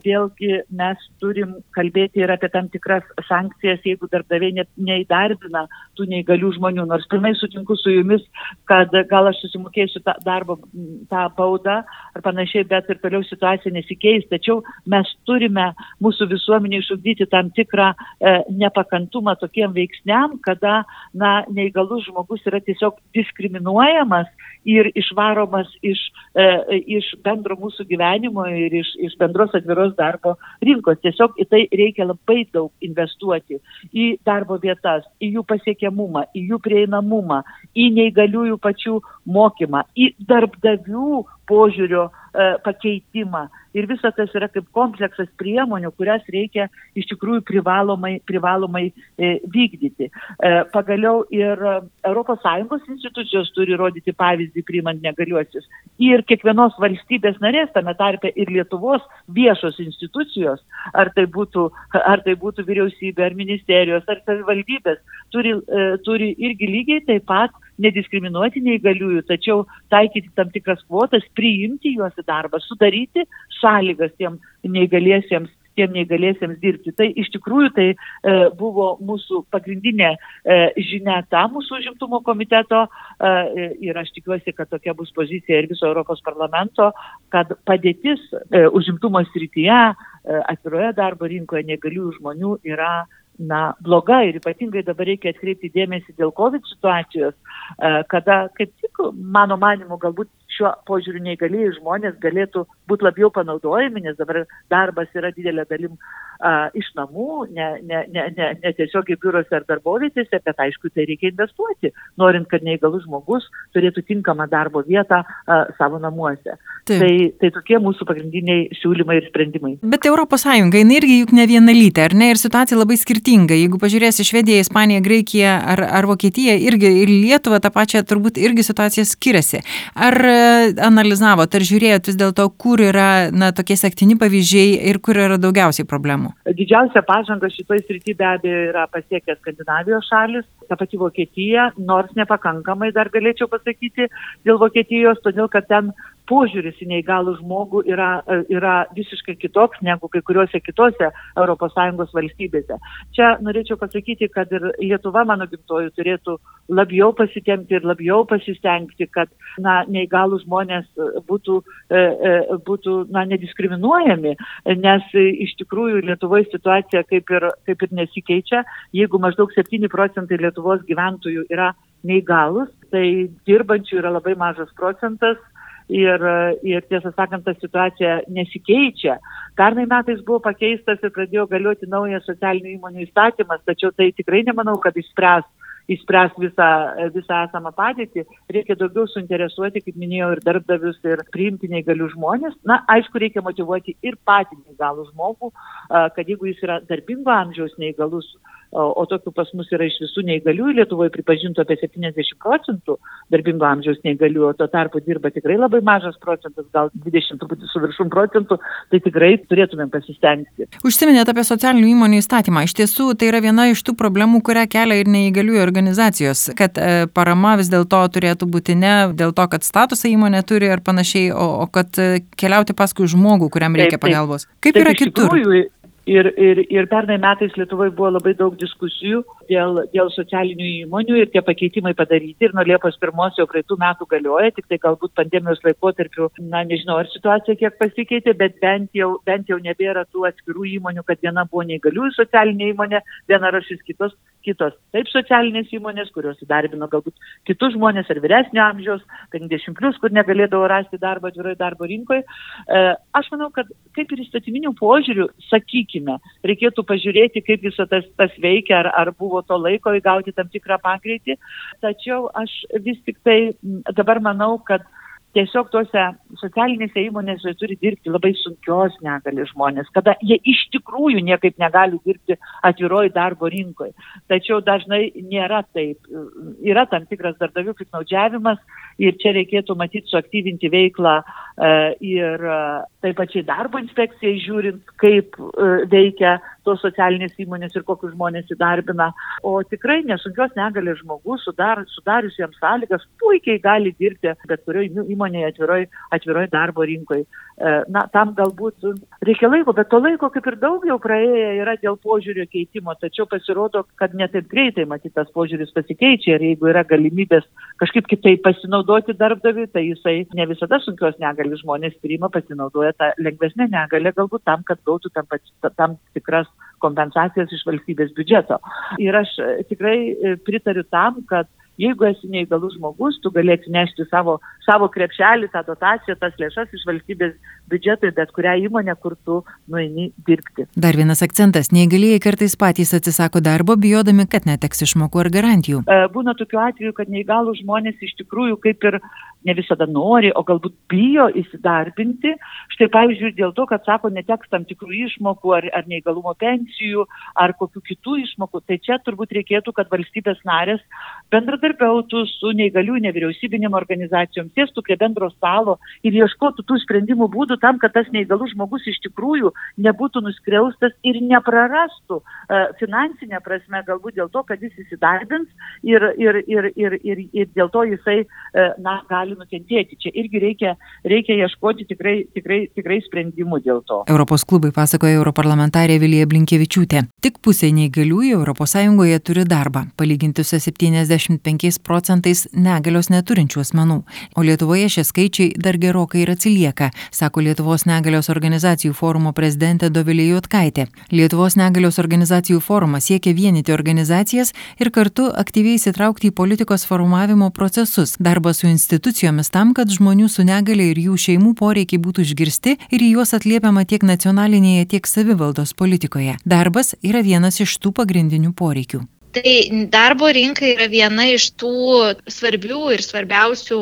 vėlgi 0.03 0.61
mes 0.73 1.03
turim 1.21 1.55
kalbėti 1.75 2.21
ir 2.23 2.31
apie 2.33 2.49
tam 2.53 2.69
tikras 2.73 3.05
sankcijas, 3.27 3.81
jeigu 3.85 4.09
darbdaviai 4.11 4.55
ne, 4.57 4.65
neįdarbina 4.77 5.65
tų 5.97 6.07
neįgalių 6.11 6.51
žmonių. 6.57 6.85
Nors 6.89 7.07
pilnai 7.11 7.33
sutinku 7.37 7.77
su 7.79 7.93
jumis, 7.93 8.23
kad 8.69 8.93
gal 9.11 9.29
aš 9.29 9.41
susimokėsiu 9.43 10.01
tą 10.05 10.15
darbą, 10.25 10.57
tą 11.11 11.25
baudą 11.37 11.81
ar 12.15 12.25
panašiai, 12.25 12.65
bet 12.67 12.89
ir 12.89 12.99
toliau 13.03 13.23
situacija 13.27 13.73
nesikeis. 13.75 14.27
Tačiau 14.31 14.61
mes 14.89 15.09
turime 15.29 15.71
mūsų 16.03 16.29
visuomenė 16.33 16.81
išugdyti 16.81 17.29
tam 17.31 17.51
tikrą 17.55 17.91
e, 17.93 18.35
nepakantumą 18.63 19.37
tokiem 19.41 19.75
veiksniam, 19.77 20.39
kada 20.45 20.81
na, 21.13 21.41
neįgalus 21.51 22.07
žmogus 22.09 22.45
yra 22.49 22.61
tiesiog 22.65 22.97
diskriminuojamas 23.15 24.29
ir 24.65 24.91
išvaromas 24.97 25.69
iš, 25.81 26.01
e, 26.37 26.45
iš 26.97 27.11
bendro 27.25 27.57
mūsų 27.59 27.87
gyvenimo 27.89 28.45
ir 28.49 28.75
iš, 28.81 28.93
iš 29.09 29.17
bendros 29.21 29.50
tos 29.51 29.61
atviros 29.61 29.95
darbo 29.95 30.35
rinkos. 30.63 30.99
Tiesiog 31.01 31.37
į 31.39 31.47
tai 31.51 31.61
reikia 31.71 32.07
labai 32.07 32.45
daug 32.53 32.71
investuoti 32.81 33.59
į 33.93 34.17
darbo 34.25 34.57
vietas, 34.61 35.05
į 35.21 35.35
jų 35.35 35.45
pasiekiamumą, 35.47 36.25
į 36.35 36.47
jų 36.51 36.61
prieinamumą, 36.63 37.41
į 37.75 37.89
neįgaliųjų 37.97 38.57
pačių 38.61 38.97
mokymą, 39.25 39.85
į 39.95 40.13
darbdavių 40.27 41.23
požiūrio 41.47 42.09
pakeitimą. 42.65 43.47
Ir 43.73 43.87
visa 43.87 44.11
tas 44.11 44.31
yra 44.35 44.49
kaip 44.51 44.67
kompleksas 44.75 45.29
priemonių, 45.39 45.93
kurias 45.95 46.25
reikia 46.31 46.67
iš 46.97 47.07
tikrųjų 47.13 47.43
privalomai, 47.47 48.17
privalomai 48.27 48.89
e, 48.89 49.37
vykdyti. 49.53 50.09
E, 50.09 50.51
pagaliau 50.73 51.23
ir 51.31 51.59
ES 52.03 52.89
institucijos 52.91 53.51
turi 53.55 53.77
rodyti 53.79 54.11
pavyzdį 54.11 54.65
priimant 54.67 55.01
negaliuosius. 55.03 55.67
Ir 56.03 56.25
kiekvienos 56.27 56.75
valstybės 56.83 57.39
narės, 57.43 57.71
tame 57.75 57.95
tarpe 57.95 58.33
ir 58.35 58.51
Lietuvos 58.51 59.07
viešos 59.31 59.79
institucijos, 59.79 60.59
ar 60.93 61.13
tai 61.15 61.25
būtų, 61.31 61.69
ar 61.95 62.23
tai 62.25 62.35
būtų 62.35 62.67
vyriausybė, 62.67 63.29
ar 63.29 63.39
ministerijos, 63.39 64.03
ar 64.11 64.19
savivaldybės, 64.25 64.99
turi, 65.31 65.55
e, 65.55 65.89
turi 66.03 66.33
irgi 66.37 66.67
lygiai 66.75 67.05
taip 67.07 67.29
pat 67.31 67.55
nediskriminuoti 67.85 68.63
neįgaliųjų, 68.65 69.23
tačiau 69.29 69.65
taikyti 69.93 70.31
tam 70.37 70.51
tikras 70.53 70.83
kvotas, 70.87 71.25
priimti 71.37 71.95
juos 71.97 72.15
į 72.19 72.27
darbą, 72.27 72.61
sudaryti 72.65 73.25
sąlygas 73.61 74.13
tiem 74.17 74.39
neįgaliesiems 74.67 75.51
tiem 75.77 75.93
neįgalėsiems 75.95 76.59
dirbti. 76.61 76.93
Tai 76.97 77.07
iš 77.19 77.31
tikrųjų 77.35 77.71
tai 77.75 77.87
e, 77.91 77.95
buvo 78.59 78.93
mūsų 79.07 79.43
pagrindinė 79.53 80.11
e, 80.11 80.57
žinia 80.89 81.21
ta 81.31 81.45
mūsų 81.51 81.79
užimtumo 81.79 82.21
komiteto 82.27 82.83
e, 82.85 83.69
ir 83.87 83.99
aš 84.01 84.11
tikiuosi, 84.17 84.55
kad 84.57 84.71
tokia 84.71 84.95
bus 84.97 85.13
pozicija 85.15 85.61
ir 85.61 85.69
viso 85.71 85.87
Europos 85.89 86.23
parlamento, 86.25 86.91
kad 87.33 87.55
padėtis 87.67 88.21
e, 88.33 88.65
užimtumo 88.67 89.23
srityje, 89.31 89.81
e, 89.91 90.43
atviroje 90.53 90.93
darbo 90.99 91.29
rinkoje 91.31 91.65
negalių 91.71 92.15
žmonių 92.19 92.57
yra 92.67 92.93
na, 93.47 93.61
bloga 93.81 94.21
ir 94.27 94.37
ypatingai 94.39 94.83
dabar 94.85 95.09
reikia 95.09 95.33
atkreipti 95.33 95.71
dėmesį 95.73 96.15
dėl 96.19 96.33
COVID 96.37 96.67
situacijos, 96.69 97.35
e, 97.77 97.91
kada 98.11 98.43
kaip 98.57 98.73
tik, 98.83 99.03
mano 99.37 99.57
manimu, 99.61 99.97
galbūt 100.01 100.29
šiuo 100.55 100.71
požiūriu 100.89 101.21
neįgalėjai 101.25 101.77
žmonės 101.79 102.17
galėtų 102.23 102.65
būti 102.89 103.07
labiau 103.07 103.31
panaudojami, 103.33 104.03
nes 104.05 104.17
dabar 104.19 104.43
darbas 104.71 105.11
yra 105.17 105.31
didelė 105.35 105.65
dalim 105.69 105.97
a, 106.41 106.69
iš 106.77 106.89
namų, 106.97 107.47
ne, 107.55 107.67
ne, 107.85 108.03
ne, 108.11 108.25
ne, 108.37 108.49
ne 108.63 108.73
tiesiog 108.77 109.13
į 109.13 109.17
biurose 109.21 109.55
ar 109.55 109.65
darbovietėse, 109.69 110.41
bet 110.45 110.63
aišku, 110.65 110.91
tai 110.95 111.05
reikia 111.09 111.31
investuoti, 111.31 111.93
norint, 112.21 112.49
kad 112.51 112.65
neįgalus 112.65 113.05
žmogus 113.05 113.47
turėtų 113.75 114.03
tinkamą 114.09 114.49
darbo 114.51 114.83
vietą 114.87 115.21
a, 115.21 115.63
savo 115.79 116.01
namuose. 116.01 116.57
Taip. 116.89 116.97
Tai, 116.97 117.11
tai 117.37 117.51
tokie 117.53 117.77
mūsų 117.81 118.07
pagrindiniai 118.09 118.65
siūlymai 118.79 119.19
ir 119.19 119.27
sprendimai. 119.29 119.75
Bet 119.85 120.07
ES, 120.09 120.45
jinai 120.49 120.97
irgi 120.97 121.19
juk 121.19 121.33
ne 121.37 121.45
vienalytė, 121.49 122.07
ar 122.09 122.15
ne, 122.17 122.31
ir 122.33 122.41
situacija 122.41 122.79
labai 122.79 122.97
skirtinga. 122.97 123.53
Jeigu 123.53 123.77
pažiūrėsi 123.81 124.25
Švediją, 124.25 124.63
Ispaniją, 124.65 125.03
Graikiją 125.05 125.53
ar, 125.75 125.83
ar 125.99 126.09
Vokietiją, 126.09 126.57
irgi 126.65 126.89
ir 127.03 127.11
Lietuvą 127.11 127.61
tą 127.61 127.69
pačią 127.73 128.01
turbūt 128.09 128.41
irgi 128.41 128.65
situacija 128.65 129.05
skiriasi. 129.05 129.61
Ar 129.93 130.17
analizavot, 130.87 131.49
ar 131.57 131.65
žiūrėjot 131.67 132.09
vis 132.11 132.17
dėlto, 132.19 132.47
kur 132.61 132.81
yra 132.83 133.29
na, 133.33 133.51
tokie 133.55 133.77
sektini 133.79 134.17
pavyzdžiai 134.19 134.77
ir 134.91 134.99
kur 135.03 135.19
yra 135.19 135.39
daugiausiai 135.41 135.87
problemų? 135.89 136.33
Didžiausia 136.57 137.03
pažanga 137.07 137.49
šitoje 137.53 137.85
srityje 137.87 138.17
be 138.19 138.27
abejo 138.29 138.63
yra 138.69 138.87
pasiekę 138.91 139.37
Skandinavijos 139.39 140.09
šalis, 140.11 140.47
ta 140.69 140.77
pati 140.79 140.99
Vokietija, 141.01 141.71
nors 141.77 142.11
nepakankamai 142.19 142.91
dar 142.95 143.11
galėčiau 143.13 143.49
pasakyti 143.51 144.09
dėl 144.47 144.61
Vokietijos, 144.61 145.21
todėl 145.25 145.51
kad 145.51 145.67
ten 145.71 145.93
požiūris 146.31 146.79
į 146.81 146.87
neįgalų 146.93 147.35
žmogų 147.41 147.83
yra, 147.91 148.09
yra 148.51 148.75
visiškai 148.95 149.35
kitoks 149.41 149.81
negu 149.85 150.09
kai 150.11 150.23
kuriuose 150.25 150.61
kitose 150.63 151.11
ES 151.11 152.13
valstybėse. 152.15 152.77
Čia 153.15 153.35
norėčiau 153.43 153.77
pasakyti, 153.79 154.29
kad 154.31 154.51
ir 154.55 154.69
Lietuva, 154.79 155.25
mano 155.27 155.47
gimtoji, 155.51 155.91
turėtų 155.97 156.37
labiau 156.71 157.11
pasitemti 157.17 157.77
ir 157.77 157.87
labiau 157.87 158.23
pasistengti, 158.29 159.07
kad 159.11 159.31
na, 159.59 159.81
neįgalų 159.91 160.41
žmonės 160.45 160.87
būtų, 161.27 161.59
e, 161.91 161.99
e, 161.99 162.33
būtų 162.67 162.97
na, 163.11 163.25
nediskriminuojami, 163.33 164.35
nes 164.81 165.13
iš 165.15 165.55
tikrųjų 165.61 166.05
Lietuvoje 166.09 166.49
situacija 166.51 167.03
kaip 167.09 167.31
ir, 167.35 167.47
kaip 167.67 167.87
ir 167.87 167.95
nesikeičia. 168.01 168.63
Jeigu 168.95 169.19
maždaug 169.21 169.53
7 169.55 169.91
procentai 169.91 170.39
Lietuvos 170.41 170.83
gyventojų 170.87 171.47
yra 171.51 171.71
neįgalus, 172.07 172.69
tai 172.91 173.29
dirbančių 173.47 173.99
yra 174.01 174.11
labai 174.17 174.33
mažas 174.39 174.71
procentas 174.77 175.37
ir, 175.91 176.25
ir 176.63 176.85
tiesą 176.89 177.11
sakant, 177.15 177.43
ta 177.45 177.53
situacija 177.59 178.21
nesikeičia. 178.31 179.17
Pernai 179.59 179.87
metais 179.91 180.21
buvo 180.25 180.39
pakeistas 180.47 181.01
ir 181.03 181.13
pradėjo 181.15 181.47
galioti 181.51 181.89
naujas 181.91 182.25
socialinių 182.29 182.77
įmonių 182.77 183.07
įstatymas, 183.07 183.65
tačiau 183.67 183.91
tai 183.95 184.11
tikrai 184.15 184.45
nemanau, 184.47 184.77
kad 184.83 184.97
išspręs 184.97 185.49
išspręs 185.91 186.35
visą, 186.39 186.67
visą 187.15 187.39
esamą 187.47 187.71
padėtį, 187.75 188.23
reikia 188.53 188.77
daugiau 188.79 189.07
suinteresuoti, 189.09 189.81
kaip 189.85 189.97
minėjau, 189.99 190.29
ir 190.35 190.43
darbdavius, 190.45 190.99
ir 191.07 191.23
priimti 191.33 191.69
neįgalių 191.71 192.11
žmonės. 192.13 192.55
Na, 192.67 192.81
aišku, 192.91 193.21
reikia 193.21 193.43
motivuoti 193.45 193.97
ir 194.05 194.17
patį 194.27 194.59
neįgalų 194.61 195.09
žmogų, 195.11 195.51
kad 195.89 196.31
jeigu 196.31 196.51
jis 196.51 196.63
yra 196.65 196.79
darbingo 196.87 197.33
amžiaus 197.33 197.75
neįgalus, 197.81 198.29
o 198.71 199.03
tokių 199.09 199.33
pas 199.35 199.49
mus 199.57 199.69
yra 199.73 199.87
iš 199.87 199.97
visų 200.05 200.23
neįgaliųjų 200.27 200.75
Lietuvoje 200.77 201.11
pripažintų 201.13 201.63
apie 201.63 201.77
70 201.81 202.37
procentų 202.41 202.97
darbingo 203.33 203.67
amžiaus 203.67 203.99
neįgalių, 204.05 204.45
o 204.47 204.53
tuo 204.57 204.67
tarpu 204.71 205.01
dirba 205.03 205.31
tikrai 205.33 205.57
labai 205.59 205.81
mažas 205.85 206.15
procentas, 206.23 206.67
gal 206.75 206.91
20 206.95 207.41
truputį 207.41 207.67
su 207.71 207.81
viršum 207.83 208.11
procentų, 208.13 208.57
tai 208.91 209.01
tikrai 209.03 209.33
turėtumėm 209.43 209.91
pasistengti. 209.91 210.69
Užsiminėte 210.87 211.33
apie 211.33 211.45
socialinių 211.47 211.91
įmonių 211.95 212.21
įstatymą. 212.21 212.65
Iš 212.67 212.77
tiesų, 212.79 213.09
tai 213.19 213.31
yra 213.31 213.43
viena 213.43 213.67
iš 213.71 213.83
tų 213.87 213.95
problemų, 213.99 214.41
kurią 214.47 214.65
kelia 214.71 215.01
ir 215.01 215.11
neįgaliųjų 215.11 215.63
organizacijos, 215.65 216.47
kad 216.59 216.79
e, 216.79 217.07
parama 217.11 217.57
vis 217.59 217.71
dėlto 217.71 218.01
turėtų 218.15 218.47
būti 218.51 218.77
ne 218.79 218.95
dėl 219.17 219.35
to, 219.35 219.47
kad 219.51 219.67
statusą 219.67 220.11
įmonė 220.11 220.43
turi 220.47 220.71
ar 220.71 220.83
panašiai, 220.85 221.31
o, 221.35 221.49
o 221.65 221.67
kad 221.71 221.99
e, 221.99 222.23
keliauti 222.39 222.75
paskui 222.77 223.09
žmogų, 223.11 223.51
kuriam 223.53 223.75
reikia 223.75 223.97
taip, 223.97 224.01
taip. 224.01 224.09
pagalbos. 224.09 224.47
Kaip 224.59 224.75
taip, 224.75 224.83
yra 224.85 224.95
kitur? 224.97 225.27
Tikrųjų, 225.27 225.67
Ir, 226.09 226.25
ir, 226.37 226.57
ir 226.73 226.87
pernai 226.89 227.19
metais 227.21 227.53
Lietuvoje 227.53 227.91
buvo 227.93 228.09
labai 228.15 228.31
daug 228.33 228.55
diskusijų 228.57 229.19
dėl, 229.51 229.83
dėl 229.93 230.09
socialinių 230.09 230.69
įmonių 230.87 231.19
ir 231.19 231.29
tie 231.29 231.43
pakeitimai 231.45 231.93
padaryti. 231.93 232.47
Ir 232.47 232.55
nuo 232.57 232.65
Liepos 232.65 232.97
pirmos 232.97 233.37
jau 233.37 233.45
praeitų 233.49 233.77
metų 233.83 234.07
galioja, 234.09 234.49
tik 234.55 234.65
tai 234.71 234.79
galbūt 234.81 235.13
pandemijos 235.19 235.61
laikotarpiu, 235.61 236.31
na 236.41 236.63
nežinau, 236.65 236.97
ar 237.03 237.11
situacija 237.13 237.59
kiek 237.59 237.77
pasikeitė, 237.77 238.33
bet 238.39 238.57
bent 238.63 238.89
jau, 238.97 239.11
bent 239.29 239.51
jau 239.51 239.59
nebėra 239.61 240.07
tų 240.09 240.25
atskirų 240.31 240.65
įmonių, 240.79 241.05
kad 241.05 241.21
viena 241.21 241.45
buvo 241.45 241.67
neįgaliųjų 241.69 242.15
socialinė 242.17 242.71
įmonė, 242.73 243.03
viena 243.29 243.53
rašys 243.53 243.85
kitos, 243.85 244.17
kitos 244.45 244.75
taip 244.95 245.09
socialinės 245.11 245.71
įmonės, 245.75 246.11
kurios 246.15 246.39
įdarbino 246.43 246.87
galbūt 246.91 247.15
kitus 247.49 247.75
žmonės 247.75 248.09
ar 248.11 248.21
vyresnio 248.23 248.63
amžiaus, 248.65 249.03
50 249.35 249.77
plus, 249.77 249.97
kur 250.01 250.13
negalėdavo 250.15 250.67
rasti 250.71 250.99
darbą 251.01 251.31
atviroje 251.31 251.59
darbo 251.59 251.87
rinkoje. 251.89 252.23
Aš 253.17 253.31
manau, 253.33 253.49
kad 253.55 253.69
kaip 253.97 254.11
ir 254.11 254.23
įstatyminių 254.25 254.73
požiūrių, 254.79 255.27
sakykime. 255.49 256.17
Reikėtų 256.47 256.85
pažiūrėti, 256.87 257.43
kaip 257.47 257.65
visą 257.65 257.87
tas, 257.91 258.07
tas 258.19 258.33
veikia, 258.43 258.81
ar, 258.83 258.91
ar 259.03 259.13
buvo 259.17 259.43
to 259.47 259.57
laiko 259.59 259.93
įgauti 259.97 260.35
tam 260.35 260.49
tikrą 260.53 260.79
pagreitį. 260.83 261.37
Tačiau 261.83 262.29
aš 262.37 262.55
vis 262.85 262.99
tik 263.05 263.21
tai 263.25 263.39
dabar 263.95 264.21
manau, 264.23 264.57
kad 264.67 264.85
tiesiog 265.35 265.69
tuose 265.71 266.03
socialinėse 266.41 267.03
įmonėse 267.05 267.53
turi 267.59 267.77
dirbti 267.81 268.11
labai 268.11 268.33
sunkios 268.39 268.97
negali 269.05 269.45
žmonės, 269.51 269.89
kada 269.95 270.15
jie 270.25 270.37
iš 270.53 270.63
tikrųjų 270.75 271.23
niekaip 271.27 271.59
negali 271.61 271.99
dirbti 272.05 272.37
atviroj 272.67 273.11
darbo 273.15 273.49
rinkoje. 273.51 273.93
Tačiau 274.31 274.61
dažnai 274.65 275.03
nėra 275.31 275.63
taip. 275.75 275.99
Yra 276.65 276.85
tam 276.91 277.07
tikras 277.09 277.37
darbdavių 277.41 277.75
piknaudžiavimas 277.79 278.59
ir 279.01 279.17
čia 279.21 279.33
reikėtų 279.37 279.75
matyti 279.79 280.11
suaktyvinti 280.11 280.71
veiklą 280.71 281.21
e, 281.21 281.23
ir 282.01 282.41
e, 282.41 282.57
taip 283.05 283.17
pačiai 283.19 283.43
darbo 283.45 283.77
inspekcijai 283.81 284.39
žiūrint, 284.41 284.93
kaip 285.01 285.37
e, 285.37 285.67
veikia 285.91 286.39
tos 286.65 286.81
socialinės 286.81 287.37
įmonės 287.41 287.75
ir 287.77 287.85
kokius 287.85 288.15
žmonės 288.15 288.49
įdarbina. 288.53 289.11
O 289.45 289.59
tikrai 289.69 290.01
nesunkios 290.05 290.53
negalės 290.57 291.01
žmogus, 291.01 291.45
sudar, 291.45 291.83
sudarius 291.93 292.37
jam 292.39 292.53
sąlygas, 292.57 293.05
puikiai 293.21 293.61
gali 293.61 293.93
dirbti 293.97 294.33
bet 294.49 294.65
kurioje 294.65 295.05
įmonėje 295.13 295.53
atviroj, 295.53 295.87
atviroj 296.17 296.49
darbo 296.53 296.85
rinkoje. 296.85 297.25
Na, 297.93 298.07
tam 298.09 298.31
galbūt 298.33 298.81
reikia 299.27 299.49
laiko, 299.51 299.73
bet 299.77 299.89
to 299.91 299.99
laiko 300.01 300.31
kaip 300.33 300.47
ir 300.49 300.55
daug 300.61 300.85
jau 300.87 300.95
praėję 301.01 301.49
yra 301.61 301.75
dėl 301.81 301.97
požiūrio 302.01 302.47
keitimo, 302.49 302.95
tačiau 302.97 303.27
pasirodo, 303.29 303.83
kad 304.01 304.15
netaip 304.17 304.47
greitai 304.49 304.87
matytas 304.89 305.29
požiūris 305.35 305.73
pasikeičia 305.75 306.39
ir 306.39 306.45
jeigu 306.47 306.71
yra 306.71 306.81
galimybės 306.89 307.45
kažkaip 307.81 308.09
kitaip 308.09 308.41
pasinaudoti 308.45 309.13
darbdaviui, 309.19 309.67
tai 309.69 309.85
jisai 309.91 310.15
ne 310.37 310.47
visada 310.49 310.81
sunkios 310.81 311.19
negalės 311.21 311.50
žmonės 311.59 311.97
priima, 312.03 312.29
pasinaudoja 312.33 312.93
tą 312.97 313.11
lengvesnę 313.19 313.67
negalę 313.71 314.13
galbūt 314.17 314.45
tam, 314.47 314.63
kad 314.67 314.81
gautų 314.87 315.11
tam, 315.15 315.27
tam 315.75 315.97
tikras 316.15 316.49
kompensacijas 316.81 317.51
iš 317.53 317.65
valstybės 317.67 318.13
biudžeto. 318.17 318.59
Ir 319.03 319.17
aš 319.21 319.33
e, 319.39 319.49
tikrai 319.69 319.97
e, 320.11 320.35
pritariu 320.45 320.85
tam, 320.89 321.21
kad 321.29 321.49
jeigu 321.81 322.05
esi 322.09 322.29
neįgalus 322.31 322.75
žmogus, 322.77 323.17
tu 323.23 323.31
gali 323.33 323.53
atsinešti 323.55 324.05
savo, 324.09 324.37
savo 324.65 324.89
krepšelį, 324.91 325.49
tą 325.53 325.63
dotaciją, 325.67 326.17
tas 326.19 326.35
lėšas 326.41 326.73
iš 326.75 326.85
valstybės 326.89 327.33
biudžeto 327.71 328.09
į 328.09 328.15
bet 328.17 328.33
kurią 328.35 328.57
įmonę, 328.67 328.95
kur 329.01 329.15
tu 329.25 329.41
nueini 329.71 330.11
dirbti. 330.27 330.67
Dar 330.75 330.97
vienas 330.99 331.23
akcentas- 331.25 331.71
neįgalėjai 331.75 332.21
kartais 332.23 332.57
patys 332.59 332.93
atsisako 332.97 333.41
darbo, 333.41 333.75
bijodami, 333.75 334.27
kad 334.29 334.45
neteks 334.49 334.85
išmokų 334.87 335.25
ar 335.25 335.29
garantijų. 335.37 335.83
E, 335.87 336.07
būna 336.13 336.35
tokių 336.37 336.61
atvejų, 336.67 336.93
kad 336.93 337.07
neįgalų 337.07 337.55
žmonės 337.63 337.95
iš 338.01 338.15
tikrųjų 338.21 338.59
kaip 338.61 338.83
ir 338.83 338.99
ne 339.47 339.55
visada 339.57 339.87
nori, 339.89 340.31
o 340.35 340.43
galbūt 340.45 340.75
bijo 340.91 341.27
įsidarbinti. 341.41 342.35
Štai 342.75 342.87
pavyzdžiui, 342.93 343.33
dėl 343.37 343.53
to, 343.57 343.65
kad 343.69 343.85
sako, 343.87 344.11
neteks 344.13 344.51
tam 344.51 344.65
tikrų 344.69 344.93
išmokų 345.07 345.55
ar, 345.57 345.67
ar 345.81 345.87
neįgalumo 345.89 346.33
pensijų 346.39 347.07
ar 347.39 347.55
kokių 347.57 347.81
kitų 347.89 348.17
išmokų. 348.25 348.63
Tai 348.67 348.77
čia 348.85 348.99
turbūt 349.05 349.33
reikėtų, 349.37 349.73
kad 349.77 349.89
valstybės 349.91 350.41
narės 350.47 350.83
bendradarbiautų 351.33 352.23
su 352.29 352.53
neįgalių 352.57 352.99
nevyriausybinėm 353.07 353.75
organizacijom, 353.77 354.51
sėstų 354.55 354.85
prie 354.85 354.97
bendro 355.01 355.31
stalo 355.33 355.77
ir 356.05 356.15
ieškotų 356.21 356.65
tų 356.67 356.79
sprendimų 356.85 357.29
būdų 357.33 357.57
tam, 357.63 357.79
kad 357.81 357.95
tas 357.95 358.09
neįgalus 358.13 358.53
žmogus 358.53 358.85
iš 358.89 358.99
tikrųjų 359.07 359.53
nebūtų 359.81 360.23
nuskriaustas 360.25 360.93
ir 361.07 361.21
neprarastų 361.25 362.19
uh, 362.21 362.71
finansinę 362.81 363.41
prasme, 363.45 363.83
galbūt 363.87 364.19
dėl 364.19 364.31
to, 364.33 364.43
kad 364.47 364.61
jis 364.61 364.75
įsidarbins 364.85 365.49
ir, 365.87 366.11
ir, 366.19 366.41
ir, 366.47 366.71
ir, 366.75 366.97
ir, 367.01 367.23
ir 367.31 367.51
dėl 367.55 367.71
to 367.73 367.85
jisai, 367.89 368.21
uh, 368.25 368.73
na, 368.83 368.99
gali 369.09 369.30
gali 369.31 369.39
nukentėti. 369.39 369.97
Čia 369.99 370.11
irgi 370.13 370.39
reikia, 370.39 370.75
reikia 371.05 371.35
ieškoti 371.45 371.85
tikrai, 371.89 372.25
tikrai, 372.33 372.67
tikrai 372.75 372.99
sprendimų 373.05 373.61
dėl 373.63 373.81
to. 373.85 374.03
Europos 374.07 374.43
klubai 374.45 374.71
pasakoja 374.71 375.19
europarlamentarė 375.19 375.99
Vilija 375.99 376.27
Blinkievičiūtė. 376.27 377.05
Tik 377.21 377.39
pusė 377.41 377.71
neįgaliųjų 377.71 378.41
ES 378.51 379.23
turi 379.23 379.43
darbą, 379.45 379.85
palyginti 379.97 380.43
su 380.43 380.57
75 380.59 381.79
procentais 381.83 382.47
negalios 382.53 383.09
neturinčių 383.09 383.61
asmenų. 383.61 384.01
O 384.35 384.41
Lietuvoje 384.43 384.89
šie 384.89 385.03
skaičiai 385.03 385.53
dar 385.57 385.77
gerokai 385.77 386.23
ir 386.23 386.31
atsilieka, 386.31 386.91
sako 387.11 387.41
Lietuvos 387.41 387.85
negalios 387.85 388.29
organizacijų 388.29 388.93
forumo 388.93 389.33
prezidentė 389.33 389.89
Dovilė 389.89 390.27
Jotkaitė. 390.31 390.87
Lietuvos 391.11 391.57
negalios 391.59 391.99
organizacijų 391.99 392.61
forumas 392.61 393.09
siekia 393.09 393.33
vienyti 393.33 393.73
organizacijas 393.73 394.53
ir 394.79 394.91
kartu 394.91 395.29
aktyviai 395.29 395.77
įsitraukti 395.77 396.31
į 396.31 396.35
politikos 396.35 396.85
formavimo 396.87 397.51
procesus, 397.51 398.15
darbą 398.19 398.53
su 398.57 398.67
institucijomis 398.67 399.20
tam, 399.51 399.73
kad 399.77 399.89
žmonių 399.91 400.27
su 400.29 400.43
negale 400.43 400.91
ir 400.91 400.97
jų 400.97 401.15
šeimų 401.17 401.53
poreikiai 401.59 402.01
būtų 402.01 402.25
išgirsti 402.25 402.77
ir 402.89 402.99
į 403.01 403.09
juos 403.15 403.33
atliepiama 403.37 403.85
tiek 403.85 404.01
nacionalinėje, 404.03 404.87
tiek 404.95 405.07
savivaldos 405.07 405.73
politikoje. 405.73 406.37
Darbas 406.45 406.95
yra 407.03 407.21
vienas 407.21 407.59
iš 407.61 407.77
tų 407.77 407.93
pagrindinių 407.93 408.53
poreikių. 408.57 409.03
Tai 409.31 409.87
darbo 409.87 410.27
rinka 410.27 410.65
yra 410.67 410.89
viena 410.91 411.29
iš 411.31 411.51
tų 411.55 411.71
svarbių 412.27 412.81
ir 412.97 413.03
svarbiausių 413.05 413.79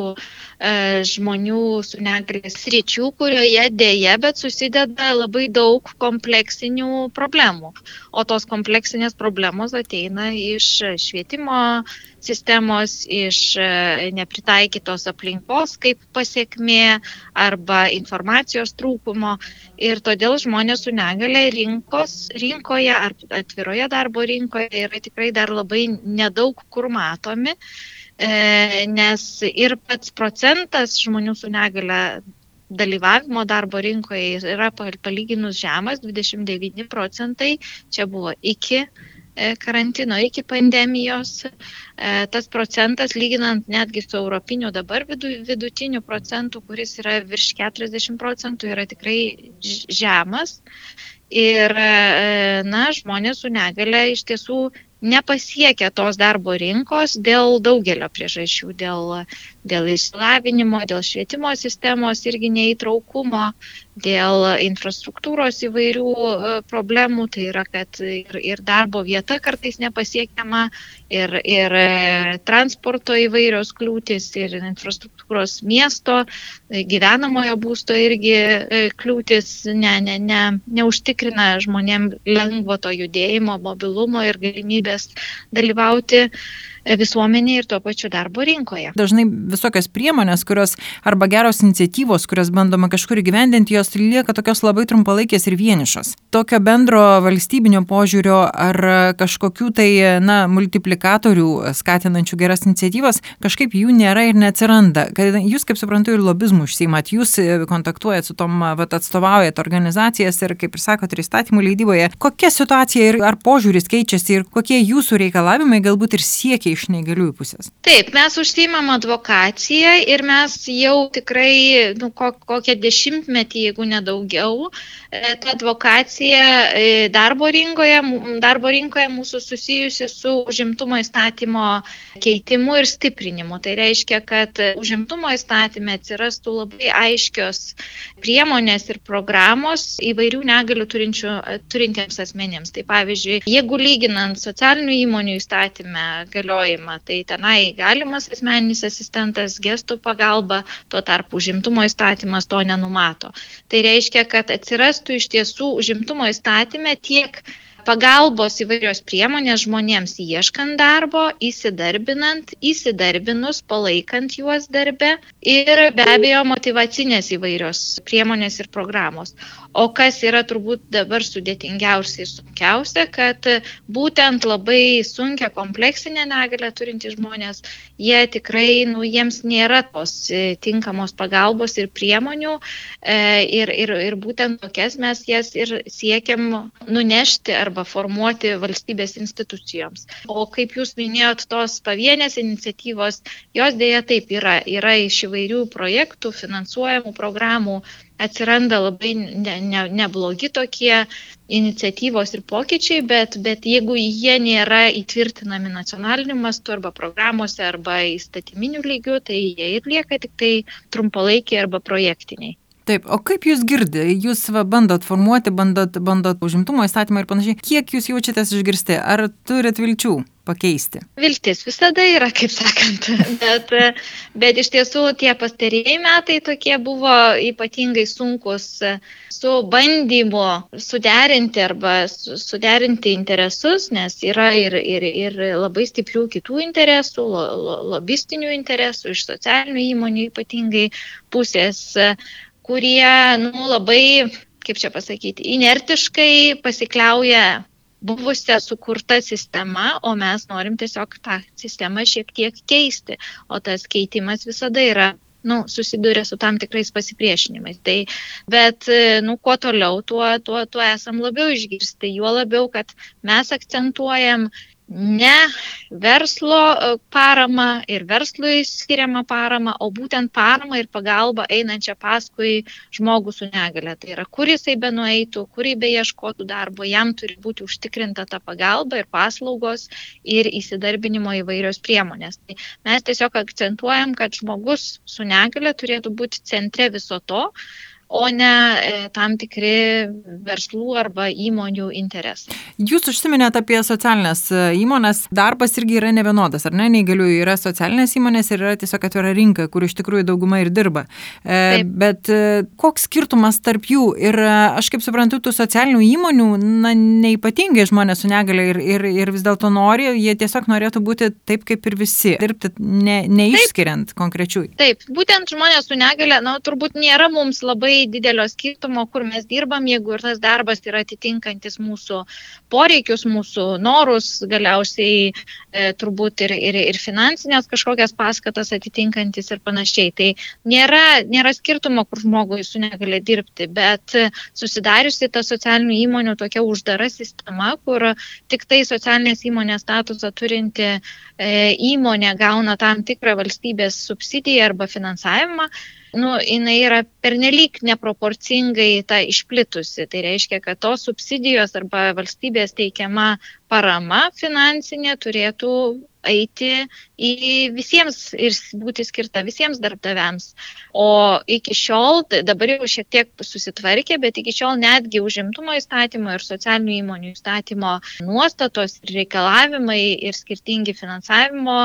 žmonių 0.60 1.80
su 1.88 2.00
negalės 2.04 2.66
ryčių, 2.68 3.10
kurioje 3.16 3.70
dėje, 3.72 4.12
bet 4.20 4.36
susideda 4.36 5.14
labai 5.16 5.48
daug 5.48 5.88
kompleksinių 6.02 7.08
problemų. 7.16 7.72
O 8.12 8.24
tos 8.28 8.44
kompleksinės 8.50 9.16
problemos 9.16 9.72
ateina 9.72 10.28
iš 10.36 10.66
švietimo 11.00 11.84
sistemos, 12.20 13.06
iš 13.08 13.56
e, 13.56 14.10
nepritaikytos 14.12 15.06
aplinkos 15.08 15.78
kaip 15.80 16.02
pasiekmė 16.12 17.00
arba 17.32 17.86
informacijos 17.96 18.74
trūkumo. 18.76 19.38
Ir 19.80 20.02
todėl 20.04 20.36
žmonės 20.42 20.84
su 20.84 20.92
negale 20.92 21.46
rinkos, 21.54 22.28
rinkoje 22.36 22.92
ar 22.92 23.16
atviroje 23.40 23.88
darbo 23.88 24.26
rinkoje 24.28 24.84
yra 24.84 25.00
tikrai 25.00 25.30
dar 25.32 25.48
labai 25.48 25.86
nedaug 25.88 26.60
kur 26.68 26.90
matomi, 26.92 27.56
e, 27.56 27.99
nes 28.20 29.22
ir 29.48 29.76
pats 29.80 30.12
procentas 30.12 30.98
žmonių 31.00 31.32
su 31.38 31.48
negale 31.52 32.00
dalyvavimo 32.70 33.46
darbo 33.48 33.80
rinkoje 33.82 34.42
yra 34.54 34.68
palyginus 34.76 35.56
žemas, 35.58 36.02
29 36.04 36.84
procentai, 36.92 37.56
čia 37.90 38.06
buvo 38.06 38.34
iki 38.42 38.84
E, 39.40 39.56
karantino 39.56 40.18
iki 40.18 40.42
pandemijos, 40.42 41.44
e, 41.44 41.50
tas 42.32 42.48
procentas, 42.48 43.14
lyginant 43.14 43.68
netgi 43.72 44.02
su 44.02 44.16
europiniu 44.18 44.70
dabar 44.74 45.06
vidutiniu 45.50 46.02
procentu, 46.02 46.60
kuris 46.60 46.98
yra 47.02 47.14
virš 47.32 47.46
40 47.60 48.18
procentų, 48.18 48.72
yra 48.74 48.84
tikrai 48.90 49.20
žemas. 50.00 50.58
Ir, 51.30 51.72
e, 51.86 52.62
na, 52.66 52.88
žmonės 53.00 53.44
su 53.44 53.52
negale 53.54 54.02
iš 54.16 54.26
tiesų 54.32 54.60
nepasiekia 55.00 55.90
tos 55.90 56.18
darbo 56.20 56.56
rinkos 56.60 57.16
dėl 57.28 57.60
daugelio 57.64 58.08
priežasčių, 58.12 58.72
dėl, 58.82 59.14
dėl 59.68 59.90
išsilavinimo, 59.92 60.80
dėl 60.88 61.02
švietimo 61.04 61.52
sistemos 61.58 62.22
irgi 62.28 62.48
neįtraukumo, 62.52 63.50
dėl 64.00 64.46
infrastruktūros 64.64 65.58
įvairių 65.66 66.12
e, 66.14 66.52
problemų, 66.70 67.26
tai 67.34 67.48
yra, 67.50 67.64
kad 67.68 68.00
ir, 68.00 68.38
ir 68.40 68.62
darbo 68.64 69.02
vieta 69.04 69.36
kartais 69.42 69.76
nepasiekiama, 69.82 70.62
ir, 71.12 71.36
ir 71.44 71.76
e, 71.76 72.38
transporto 72.48 73.16
įvairios 73.18 73.74
kliūtis, 73.76 74.30
ir 74.40 74.56
infrastruktūros 74.62 75.58
miesto, 75.68 76.22
e, 76.24 76.84
gyvenamojo 76.88 77.58
būsto 77.60 77.98
irgi 77.98 78.90
kliūtis 78.96 79.52
ne, 79.74 79.98
ne, 80.06 80.16
ne, 80.24 80.42
neužtikrina 80.80 81.52
žmonėm 81.60 82.10
lengvo 82.24 82.80
to 82.80 82.94
judėjimo, 82.96 83.60
mobilumo 83.60 84.24
ir 84.24 84.40
galimybės 84.40 85.10
dalyvauti 85.52 86.28
visuomenėje 86.84 87.62
ir 87.62 87.68
tuo 87.70 87.80
pačiu 87.84 88.10
darbo 88.12 88.44
rinkoje. 88.46 88.92
Dažnai 88.98 89.26
visokios 89.28 89.88
priemonės, 89.92 90.44
kurios 90.48 90.76
arba 91.06 91.28
geros 91.30 91.62
iniciatyvos, 91.64 92.26
kurias 92.30 92.50
bandoma 92.54 92.90
kažkur 92.92 93.20
įgyvendinti, 93.22 93.76
jos 93.76 93.94
lieka 93.98 94.34
tokios 94.36 94.64
labai 94.64 94.86
trumpalaikės 94.90 95.46
ir 95.50 95.58
vienišos. 95.60 96.14
Tokio 96.34 96.60
bendro 96.64 97.02
valstybinio 97.24 97.82
požiūrio 97.88 98.42
ar 98.48 98.80
kažkokių 99.20 99.70
tai, 99.76 99.88
na, 100.24 100.44
multiplikatorių 100.50 101.74
skatinančių 101.76 102.38
geras 102.40 102.64
iniciatyvas, 102.66 103.20
kažkaip 103.42 103.74
jų 103.76 103.94
nėra 103.96 104.28
ir 104.30 104.38
neatsiranda. 104.38 105.08
Kad 105.16 105.40
jūs, 105.42 105.66
kaip 105.68 105.80
suprantu, 105.80 106.14
ir 106.14 106.24
lobizmų 106.24 106.68
užsiimat, 106.68 107.12
jūs 107.14 107.36
kontaktuojat 107.70 108.30
su 108.30 108.36
tom, 108.38 108.62
vat, 108.78 108.94
atstovaujat 108.96 109.58
organizacijas 109.62 110.40
ir, 110.44 110.56
kaip 110.60 110.76
ir 110.76 110.82
sakot, 110.82 111.12
ir 111.12 111.22
įstatymų 111.24 111.64
leidyboje. 111.70 112.10
Kokia 112.22 112.52
situacija 112.54 113.10
ir 113.10 113.20
ar 113.26 113.38
požiūris 113.40 113.88
keičiasi 113.90 114.38
ir 114.38 114.46
kokie 114.48 114.80
jūsų 114.80 115.20
reikalavimai 115.24 115.82
galbūt 115.84 116.18
ir 116.18 116.24
siekia 116.24 116.69
reikia 116.70 116.78
iš 116.78 116.88
neįgaliųjų 116.90 117.34
pusės? 117.36 117.70
Taip, 117.82 118.12
mes 118.14 118.36
užsiimam 118.38 118.90
advokaciją 118.94 120.06
ir 120.06 120.22
mes 120.22 120.54
jau 120.68 121.10
tikrai 121.12 121.94
nu, 121.98 122.10
kokią 122.10 122.76
dešimtmetį, 122.80 123.64
jeigu 123.70 123.84
nedaugiau, 123.84 124.70
e, 125.10 125.36
ta 125.40 125.54
advokacija 125.54 126.42
e, 126.74 127.08
darbo 127.10 127.48
rinkoje, 127.50 128.00
darbo 128.40 128.70
rinkoje 128.70 129.08
mūsų 129.10 129.40
susijusi 129.40 130.08
su 130.08 130.44
užimtumo 130.46 130.98
įstatymo 131.00 131.82
keitimu 132.20 132.78
ir 132.78 132.86
stiprinimu. 132.86 133.60
Tai 133.60 133.74
reiškia, 133.76 134.20
kad 134.20 134.60
užimtumo 134.76 135.30
įstatymė 135.34 135.98
atsirastų 135.98 136.56
labai 136.60 136.90
aiškios 136.90 137.74
priemonės 138.20 138.88
ir 138.90 139.00
programos 139.04 139.98
įvairių 140.00 140.42
negalių 140.46 140.86
turinčių, 140.86 141.36
turintiems 141.70 142.20
asmenėms. 142.22 142.72
Tai 142.74 142.84
pavyzdžiui, 142.88 143.42
jeigu 143.48 143.80
lyginant 143.80 144.38
socialinių 144.40 144.94
įmonių 145.06 145.38
įstatymę 145.40 146.06
galioja 146.30 146.59
naudojimą. 146.60 146.98
Tai 147.04 147.24
tenai 147.24 147.74
galimas 147.76 148.28
asmeninis 148.32 148.84
asistentas 148.84 149.58
gestų 149.64 149.96
pagalba, 150.06 150.62
tuo 150.88 151.00
tarpu 151.02 151.36
užimtumo 151.40 151.84
įstatymas 151.88 152.46
to 152.46 152.60
nenumato. 152.62 153.32
Tai 153.68 153.82
reiškia, 153.82 154.24
kad 154.28 154.50
atsirastų 154.50 155.16
iš 155.16 155.28
tiesų 155.32 155.72
užimtumo 155.80 156.28
įstatymė 156.28 156.96
tiek 157.00 157.42
pagalbos 157.86 158.58
įvairios 158.64 159.02
priemonės 159.06 159.64
žmonėms 159.66 160.16
ieškant 160.22 160.76
darbo, 160.80 161.28
įsidarbinant, 161.40 162.54
įsidarbinus, 162.60 163.62
palaikant 163.70 164.36
juos 164.38 164.68
darbe 164.72 165.16
ir 165.40 165.82
be 165.96 166.06
abejo 166.14 166.44
motivacinės 166.48 167.32
įvairios 167.36 167.82
priemonės 168.08 168.60
ir 168.62 168.70
programos. 168.72 169.34
O 169.72 169.86
kas 169.94 170.16
yra 170.26 170.40
turbūt 170.42 170.88
dabar 170.90 171.22
sudėtingiausia 171.22 172.24
ir 172.24 172.30
sunkiausia, 172.30 173.04
kad 173.14 173.46
būtent 173.86 174.42
labai 174.48 175.04
sunkia 175.06 175.46
kompleksinė 175.54 176.24
negalė 176.26 176.72
turintys 176.74 177.14
žmonės, 177.14 177.62
jie 177.94 178.18
tikrai, 178.34 178.82
nu, 178.90 179.04
jiems 179.06 179.44
nėra 179.46 179.84
tos 179.86 180.14
e, 180.34 180.56
tinkamos 180.58 181.14
pagalbos 181.14 181.76
ir 181.78 181.86
priemonių 181.94 182.56
e, 182.58 183.18
ir, 183.60 183.70
ir, 183.70 183.94
ir 184.10 184.18
būtent 184.18 184.58
tokias 184.64 184.98
mes 184.98 185.22
jas 185.28 185.54
ir 185.54 185.76
siekiam 185.86 186.72
nunešti 186.90 187.54
ar 187.54 187.69
arba 187.70 187.86
formuoti 187.86 188.52
valstybės 188.60 189.16
institucijoms. 189.22 190.06
O 190.28 190.46
kaip 190.50 190.74
jūs 190.76 190.96
minėjot, 190.98 191.46
tos 191.50 191.78
pavienės 191.86 192.36
iniciatyvos, 192.42 193.22
jos 193.56 193.80
dėja 193.80 194.02
taip 194.10 194.30
yra, 194.34 194.58
yra 194.66 194.96
iš 195.06 195.24
įvairių 195.28 195.64
projektų, 195.72 196.34
finansuojamų 196.42 197.14
programų, 197.16 197.80
atsiranda 198.20 198.80
labai 198.84 199.14
ne, 199.16 199.54
ne, 199.64 199.84
neblogi 200.00 200.50
tokie 200.52 201.04
iniciatyvos 201.60 202.34
ir 202.36 202.42
pokyčiai, 202.52 203.04
bet, 203.12 203.38
bet 203.46 203.66
jeigu 203.66 203.96
jie 203.98 204.36
nėra 204.42 204.82
įtvirtinami 205.00 205.72
nacionaliniu 205.72 206.36
mastu 206.38 206.76
arba 206.76 206.92
programuose 207.00 207.64
arba 207.66 208.02
įstatyminiu 208.10 208.84
lygiu, 208.86 209.20
tai 209.24 209.40
jie 209.40 209.76
ir 209.78 209.88
lieka 209.94 210.20
tik 210.26 210.36
tai 210.42 210.52
trumpalaikiai 210.94 211.64
arba 211.64 211.80
projektiniai. 211.90 212.58
Taip, 212.88 213.04
o 213.06 213.20
kaip 213.22 213.44
jūs 213.46 213.62
girdite, 213.68 214.06
jūs 214.24 214.46
va, 214.54 214.64
bandot 214.64 215.04
formuoti, 215.06 215.52
bandot, 215.54 215.98
bandot 216.00 216.40
užimtumo 216.42 216.86
įstatymą 216.88 217.22
ir 217.22 217.30
panašiai, 217.30 217.58
kiek 217.60 217.92
jūs 217.96 218.08
jaučiatės 218.10 218.54
išgirsti, 218.56 218.96
ar 218.98 219.28
turit 219.46 219.78
vilčių 219.82 220.16
pakeisti? 220.48 221.02
Viltis 221.20 221.62
visada 221.66 222.04
yra, 222.08 222.30
kaip 222.34 222.52
sakant, 222.52 223.10
bet, 223.42 223.72
bet 224.42 224.60
iš 224.62 224.72
tiesų 224.74 225.04
tie 225.20 225.34
pastarėjai 225.38 225.98
metai 226.02 226.40
tokie 226.44 226.76
buvo 226.82 227.14
ypatingai 227.50 228.06
sunkus 228.08 228.66
su 229.30 229.52
bandymu 229.72 230.48
suderinti 230.88 231.62
arba 231.64 231.94
suderinti 232.10 233.14
interesus, 233.16 233.90
nes 233.94 234.18
yra 234.26 234.50
ir, 234.56 234.76
ir, 234.80 235.06
ir 235.06 235.40
labai 235.60 235.86
stiprių 235.88 236.26
kitų 236.34 236.60
interesų, 236.66 237.24
lo, 237.36 237.46
lo, 237.68 237.80
lobistinių 237.94 238.52
interesų 238.58 239.14
iš 239.14 239.26
socialinių 239.30 239.86
įmonių 239.94 240.28
ypatingai 240.32 240.88
pusės 241.30 241.84
kurie 242.70 243.36
nu, 243.42 243.66
labai, 243.66 244.30
kaip 244.62 244.78
čia 244.78 244.92
pasakyti, 244.94 245.42
inertiškai 245.56 246.60
pasikliauja 246.62 247.64
buvusią 248.00 248.60
sukurtą 248.62 249.18
sistemą, 249.20 249.98
o 250.02 250.14
mes 250.16 250.46
norim 250.48 250.76
tiesiog 250.80 251.18
tą 251.24 251.40
sistemą 251.58 252.06
šiek 252.06 252.30
tiek 252.36 252.62
keisti. 252.70 253.18
O 253.48 253.58
tas 253.60 253.84
keitimas 253.90 254.46
visada 254.48 254.84
yra 254.92 255.10
nu, 255.42 255.64
susiduria 255.68 256.24
su 256.24 256.36
tam 256.36 256.58
tikrais 256.62 256.92
pasipriešinimais. 256.92 257.80
Tai, 257.84 257.98
bet, 258.54 258.88
nu, 259.26 259.36
kuo 259.36 259.56
toliau, 259.56 260.02
tuo, 260.02 260.26
tuo, 260.44 260.64
tuo 260.66 260.84
esam 260.84 261.20
labiau 261.24 261.52
išgirsti. 261.52 262.14
Juo 262.16 262.32
labiau, 262.38 262.68
kad 262.72 262.92
mes 263.26 263.52
akcentuojam 263.56 264.48
ne 264.90 265.48
verslo 265.90 266.58
e, 266.72 266.98
paramą 267.10 267.82
ir 267.88 268.04
verslui 268.06 268.64
skiriamą 268.66 269.22
paramą, 269.26 269.76
o 269.78 269.90
būtent 269.94 270.32
paramą 270.34 270.80
ir 270.80 270.88
pagalbą 270.90 271.44
einančią 271.46 271.94
paskui 271.94 272.64
žmogų 272.98 273.34
su 273.34 273.48
negale. 273.52 273.94
Tai 273.96 274.10
yra, 274.16 274.24
kur 274.26 274.50
jisai 274.50 274.74
be 274.82 274.90
nueitų, 274.94 275.46
kur 275.54 275.68
jį 275.70 275.76
be 275.84 275.92
ieškotų 275.94 276.46
darbo, 276.50 276.86
jam 276.86 277.14
turi 277.14 277.38
būti 277.38 277.66
užtikrinta 277.68 278.26
ta 278.26 278.40
pagalba 278.42 278.98
ir 278.98 279.06
paslaugos 279.10 279.86
ir 280.24 280.50
įsidarbinimo 280.50 281.36
įvairios 281.42 281.78
priemonės. 281.86 282.40
Tai 282.42 282.58
mes 282.90 283.06
tiesiog 283.06 283.38
akcentuojam, 283.44 284.16
kad 284.18 284.34
žmogus 284.34 284.98
su 285.06 285.26
negale 285.26 285.74
turėtų 285.74 286.14
būti 286.18 286.42
centre 286.42 286.90
viso 286.90 287.20
to, 287.20 287.46
o 288.10 288.28
ne 288.28 288.54
e, 288.82 288.94
tam 289.14 289.36
tikri 289.38 290.08
verslų 290.42 290.96
arba 290.98 291.28
įmonių 291.30 291.92
interesai. 291.94 292.56
Jūs 292.82 293.06
užsiminėte 293.12 293.60
apie 293.62 293.78
socialinės 293.86 294.42
e, 294.50 294.62
įmonės. 294.82 295.28
Darbas 295.30 295.78
irgi 295.78 296.00
yra 296.00 296.10
nevienodas, 296.14 296.66
ar 296.66 296.74
ne? 296.74 296.88
Neįgaliųjų 296.90 297.36
yra 297.44 297.54
socialinės 297.60 298.16
įmonės 298.18 298.50
ir 298.50 298.64
yra 298.64 298.72
tiesiog 298.80 299.06
atvira 299.06 299.30
rinka, 299.36 299.68
kur 299.70 299.86
iš 299.86 299.94
tikrųjų 300.00 300.26
dauguma 300.32 300.58
ir 300.64 300.72
dirba. 300.74 301.04
E, 301.44 301.54
Taip. 301.54 301.92
Bet 302.02 302.32
koks 302.82 303.06
skirtumas 303.06 303.60
tarp 303.62 303.86
jų? 303.86 304.08
Ir 304.18 304.40
aš 304.42 304.90
kaip 304.90 305.06
suprantu, 305.06 305.38
tų 305.44 305.54
socialinių 305.54 306.02
įmonių, 306.08 306.48
na, 306.82 306.96
neipatingai 306.98 307.86
žmonės 307.86 308.24
su 308.24 308.32
negale 308.32 308.66
ir, 308.72 308.82
ir, 308.82 309.06
ir 309.22 309.30
vis 309.30 309.46
dėlto 309.46 309.70
nori, 309.70 310.10
jie 310.18 310.34
tiesiog 310.40 310.66
norėtų 310.72 311.04
būti 311.06 311.30
taip 311.46 311.62
kaip 311.68 311.86
ir 311.86 311.98
visi, 312.02 312.34
dirbti 312.42 312.72
ne, 312.80 313.20
neišskiriant 313.30 314.10
Taip. 314.10 314.18
konkrečių. 314.18 314.66
Taip, 314.80 315.06
būtent 315.14 315.54
žmonės 315.54 315.86
su 315.86 315.98
negale, 316.00 316.40
na, 316.42 316.58
turbūt 316.64 316.98
nėra 316.98 317.30
mums 317.30 317.62
labai 317.62 317.99
labai 318.00 318.12
didelio 318.12 318.46
skirtumo, 318.48 319.06
kur 319.06 319.24
mes 319.24 319.46
dirbam, 319.46 319.86
jeigu 319.86 320.14
ir 320.14 320.20
tas 320.20 320.38
darbas 320.40 320.80
yra 320.86 321.02
atitinkantis 321.04 321.78
mūsų 321.78 322.24
poreikius, 322.70 323.24
mūsų 323.26 323.80
norus, 323.80 324.42
galiausiai 324.48 325.32
e, 325.32 325.92
turbūt 325.92 326.40
ir, 326.46 326.52
ir, 326.52 326.74
ir 326.74 326.96
finansinės 326.98 327.68
kažkokias 327.68 328.12
paskatas 328.12 328.72
atitinkantis 328.72 329.50
ir 329.50 329.60
panašiai. 329.60 330.12
Tai 330.12 330.30
nėra, 330.64 331.22
nėra 331.28 331.52
skirtumo, 331.52 332.04
kur 332.04 332.20
žmogui 332.20 332.64
su 332.64 332.80
negali 332.80 333.20
dirbti, 333.20 333.68
bet 333.68 334.16
susidariusi 334.54 335.28
ta 335.28 335.42
socialinių 335.42 336.00
įmonių 336.06 336.36
tokia 336.36 336.62
uždara 336.62 337.10
sistema, 337.10 337.76
kur 337.84 338.14
tik 338.48 338.66
tai 338.66 338.82
socialinės 338.84 339.44
įmonės 339.44 339.84
statusą 339.84 340.32
turinti 340.32 340.86
e, 340.90 341.00
įmonė 341.92 342.36
gauna 342.38 342.76
tam 342.80 343.04
tikrą 343.04 343.36
valstybės 343.36 343.96
subsidiją 344.08 344.70
arba 344.70 344.86
finansavimą, 344.90 345.68
nu, 346.16 346.34
jinai 346.42 346.76
yra 346.84 347.00
pernelyg 347.22 347.80
neproporcingai 347.86 349.02
ta 349.06 349.20
išplitusi. 349.22 350.06
Tai 350.10 350.22
reiškia, 350.26 350.60
kad 350.64 350.80
tos 350.82 351.06
subsidijos 351.08 351.76
arba 351.78 352.10
valstybės 352.18 352.76
teikiama 352.78 353.34
parama 353.70 354.28
finansinė 354.36 355.16
turėtų 355.22 355.74
eiti 356.26 356.84
į 357.16 357.30
visiems 357.72 358.18
ir 358.36 358.56
būti 358.82 359.06
skirta 359.08 359.42
visiems 359.46 359.80
darbdaviams. 359.80 360.50
O 360.92 361.40
iki 361.48 361.76
šiol, 361.76 362.24
dabar 362.44 362.74
jau 362.74 362.90
šiek 362.94 363.08
tiek 363.08 363.46
susitvarkė, 363.46 364.18
bet 364.20 364.40
iki 364.42 364.54
šiol 364.54 364.76
netgi 364.82 365.22
užimtumo 365.24 365.76
įstatymo 365.78 366.36
ir 366.36 366.44
socialinių 366.44 366.98
įmonių 366.98 367.32
įstatymo 367.32 367.96
nuostatos 368.28 368.98
ir 369.00 369.16
reikalavimai 369.22 370.02
ir 370.28 370.36
skirtingi 370.36 370.96
finansavimo 370.98 371.80